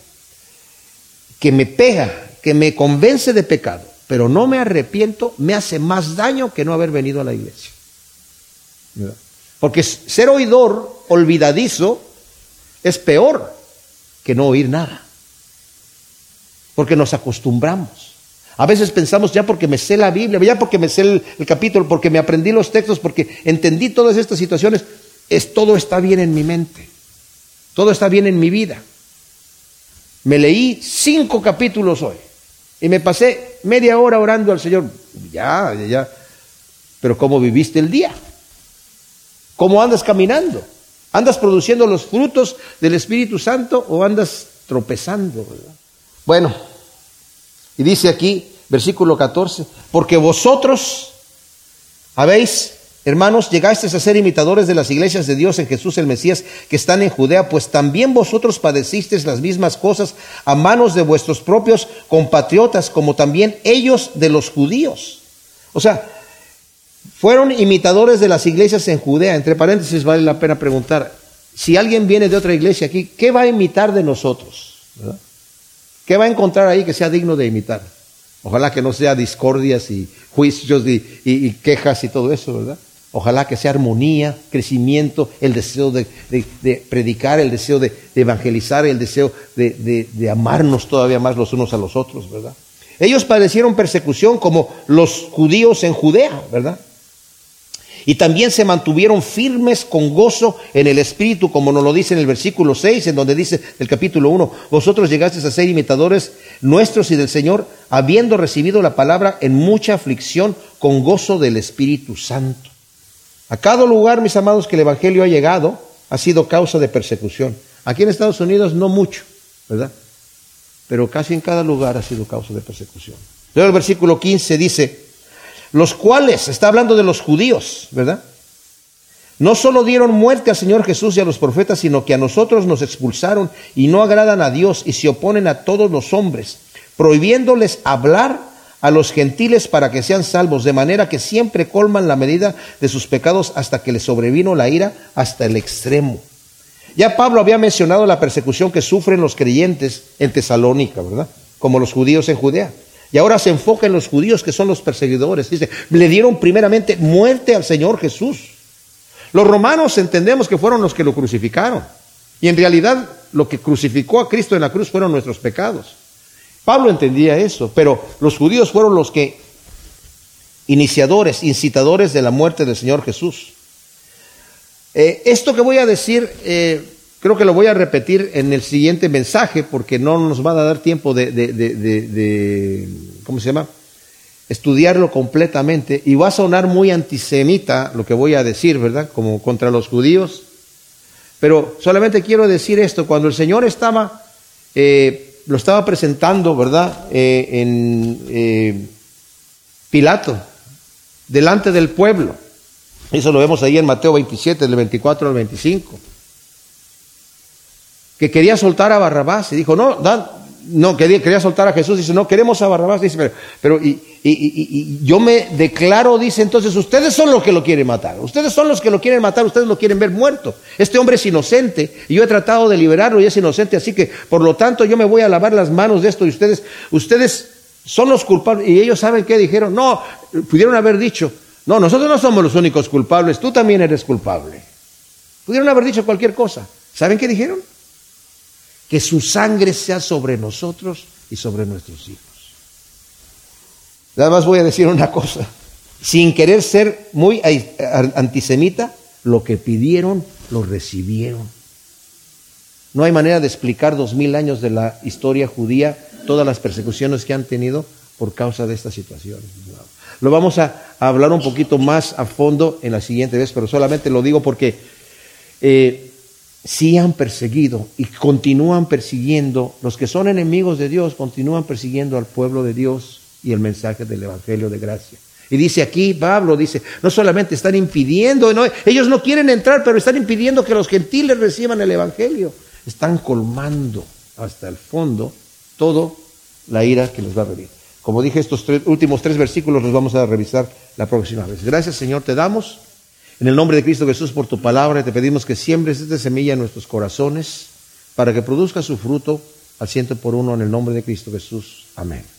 [1.41, 6.17] que me pega, que me convence de pecado, pero no me arrepiento, me hace más
[6.17, 7.71] daño que no haber venido a la iglesia.
[9.59, 12.01] Porque ser oidor olvidadizo
[12.83, 13.53] es peor
[14.23, 15.03] que no oír nada.
[16.75, 18.15] Porque nos acostumbramos.
[18.59, 21.47] A veces pensamos ya porque me sé la Biblia, ya porque me sé el, el
[21.47, 24.85] capítulo, porque me aprendí los textos, porque entendí todas estas situaciones,
[25.29, 26.89] es todo está bien en mi mente,
[27.75, 28.81] todo está bien en mi vida.
[30.25, 32.17] Me leí cinco capítulos hoy
[32.81, 34.85] y me pasé media hora orando al Señor.
[35.33, 36.09] Ya, ya,
[37.01, 38.13] pero ¿cómo viviste el día?
[39.57, 40.63] ¿Cómo andas caminando?
[41.13, 45.47] ¿Andas produciendo los frutos del Espíritu Santo o andas tropezando?
[46.27, 46.55] Bueno,
[47.79, 51.13] y dice aquí, versículo 14, porque vosotros
[52.17, 52.73] habéis
[53.07, 56.75] Hermanos, llegasteis a ser imitadores de las iglesias de Dios en Jesús el Mesías que
[56.75, 61.87] están en Judea, pues también vosotros padecisteis las mismas cosas a manos de vuestros propios
[62.09, 65.21] compatriotas, como también ellos de los judíos.
[65.73, 66.05] O sea,
[67.17, 69.37] fueron imitadores de las iglesias en Judea.
[69.37, 71.17] Entre paréntesis, vale la pena preguntar,
[71.55, 74.79] si alguien viene de otra iglesia aquí, ¿qué va a imitar de nosotros?
[76.07, 77.83] ¿Qué va a encontrar ahí que sea digno de imitar?
[78.43, 82.79] Ojalá que no sea discordias y juicios y quejas y todo eso, ¿verdad?
[83.17, 86.05] Ojalá que sea armonía, crecimiento, el deseo de,
[86.91, 91.97] predicar, el deseo de, evangelizar, el deseo de, amarnos todavía más los unos a los
[91.97, 92.53] otros, ¿verdad?
[93.01, 96.79] Ellos padecieron persecución como los judíos en Judea, ¿verdad?
[98.05, 102.21] Y también se mantuvieron firmes con gozo en el Espíritu, como nos lo dice en
[102.21, 107.11] el versículo 6, en donde dice el capítulo 1, vosotros llegasteis a ser imitadores nuestros
[107.13, 112.76] y del Señor, habiendo recibido la palabra en mucha aflicción con gozo del Espíritu Santo.
[113.49, 115.79] A cada lugar, mis amados, que el Evangelio ha llegado,
[116.11, 117.57] ha sido causa de persecución.
[117.85, 119.23] Aquí en Estados Unidos no mucho,
[119.69, 119.93] ¿verdad?
[120.89, 123.17] Pero casi en cada lugar ha sido causa de persecución.
[123.55, 125.07] Luego el versículo 15 dice,
[125.73, 128.23] los cuales, está hablando de los judíos, ¿verdad?
[129.39, 132.67] No solo dieron muerte al Señor Jesús y a los profetas, sino que a nosotros
[132.67, 136.59] nos expulsaron y no agradan a Dios y se oponen a todos los hombres,
[136.97, 138.41] prohibiéndoles hablar
[138.81, 142.89] a los gentiles para que sean salvos, de manera que siempre colman la medida de
[142.89, 146.21] sus pecados hasta que les sobrevino la ira hasta el extremo.
[146.97, 151.29] Ya Pablo había mencionado la persecución que sufren los creyentes en Tesalónica, ¿verdad?
[151.59, 152.71] Como los judíos en Judea.
[153.13, 155.51] Y ahora se enfoca en los judíos que son los perseguidores.
[155.51, 158.51] Dice, le dieron primeramente muerte al Señor Jesús.
[159.33, 161.85] Los romanos entendemos que fueron los que lo crucificaron.
[162.41, 165.96] Y en realidad lo que crucificó a Cristo en la cruz fueron nuestros pecados.
[166.67, 169.39] Pablo entendía eso, pero los judíos fueron los que
[170.67, 173.53] iniciadores, incitadores de la muerte del Señor Jesús.
[174.93, 176.83] Eh, esto que voy a decir, eh,
[177.21, 180.65] creo que lo voy a repetir en el siguiente mensaje, porque no nos va a
[180.65, 182.89] dar tiempo de, de, de
[183.23, 183.69] ¿cómo se llama?
[184.49, 186.03] Estudiarlo completamente.
[186.05, 189.09] Y va a sonar muy antisemita lo que voy a decir, ¿verdad?
[189.15, 190.43] Como contra los judíos.
[191.39, 194.25] Pero solamente quiero decir esto, cuando el Señor estaba,
[194.75, 197.07] eh, lo estaba presentando, ¿verdad?
[197.11, 198.89] en
[199.91, 200.37] Pilato,
[201.29, 202.35] delante del pueblo.
[203.13, 205.99] Eso lo vemos ahí en Mateo 27, del 24 al 25.
[208.19, 209.99] Que quería soltar a Barrabás y dijo, no,
[210.69, 211.99] no, quería, quería, soltar a Jesús.
[211.99, 213.01] Dice, no, queremos a Barrabás.
[213.01, 217.63] Dice, pero, pero y, y, yo me declaro, dice entonces, ustedes son los que lo
[217.63, 218.19] quieren matar.
[218.21, 220.55] Ustedes son los que lo quieren matar, ustedes lo quieren ver muerto.
[220.79, 223.77] Este hombre es inocente y yo he tratado de liberarlo y es inocente.
[223.77, 226.31] Así que, por lo tanto, yo me voy a lavar las manos de esto y
[226.31, 227.51] ustedes, ustedes
[227.85, 228.69] son los culpables.
[228.69, 229.75] Y ellos saben qué dijeron.
[229.75, 230.03] No,
[230.51, 231.31] pudieron haber dicho,
[231.67, 234.61] no, nosotros no somos los únicos culpables, tú también eres culpable.
[235.45, 236.67] Pudieron haber dicho cualquier cosa.
[236.93, 237.61] ¿Saben qué dijeron?
[238.89, 242.26] Que su sangre sea sobre nosotros y sobre nuestros hijos.
[244.17, 245.47] Nada más voy a decir una cosa.
[246.01, 247.41] Sin querer ser muy
[248.15, 248.95] antisemita,
[249.25, 251.49] lo que pidieron lo recibieron.
[252.95, 257.25] No hay manera de explicar dos mil años de la historia judía todas las persecuciones
[257.25, 257.85] que han tenido
[258.19, 259.39] por causa de esta situación.
[260.21, 264.09] Lo vamos a, hablar un poquito más a fondo en la siguiente vez, pero solamente
[264.09, 264.79] lo digo porque
[265.61, 266.11] eh,
[266.65, 272.25] sí han perseguido y continúan persiguiendo, los que son enemigos de Dios continúan persiguiendo al
[272.25, 275.17] pueblo de Dios y el mensaje del Evangelio de gracia.
[275.49, 278.53] Y dice aquí, Pablo dice, no solamente están impidiendo,
[278.85, 282.53] ellos no quieren entrar, pero están impidiendo que los gentiles reciban el Evangelio.
[282.85, 284.05] Están colmando
[284.37, 285.33] hasta el fondo
[285.77, 286.17] todo
[286.73, 287.69] la ira que les va a venir.
[288.03, 291.65] Como dije, estos últimos tres versículos los vamos a revisar la próxima vez.
[291.65, 292.81] Gracias, Señor, te damos.
[293.39, 296.55] En el nombre de Cristo Jesús por tu palabra, te pedimos que siembres esta semilla
[296.55, 297.67] en nuestros corazones
[298.17, 299.41] para que produzca su fruto
[299.79, 301.87] al ciento por uno en el nombre de Cristo Jesús.
[301.95, 302.36] Amén.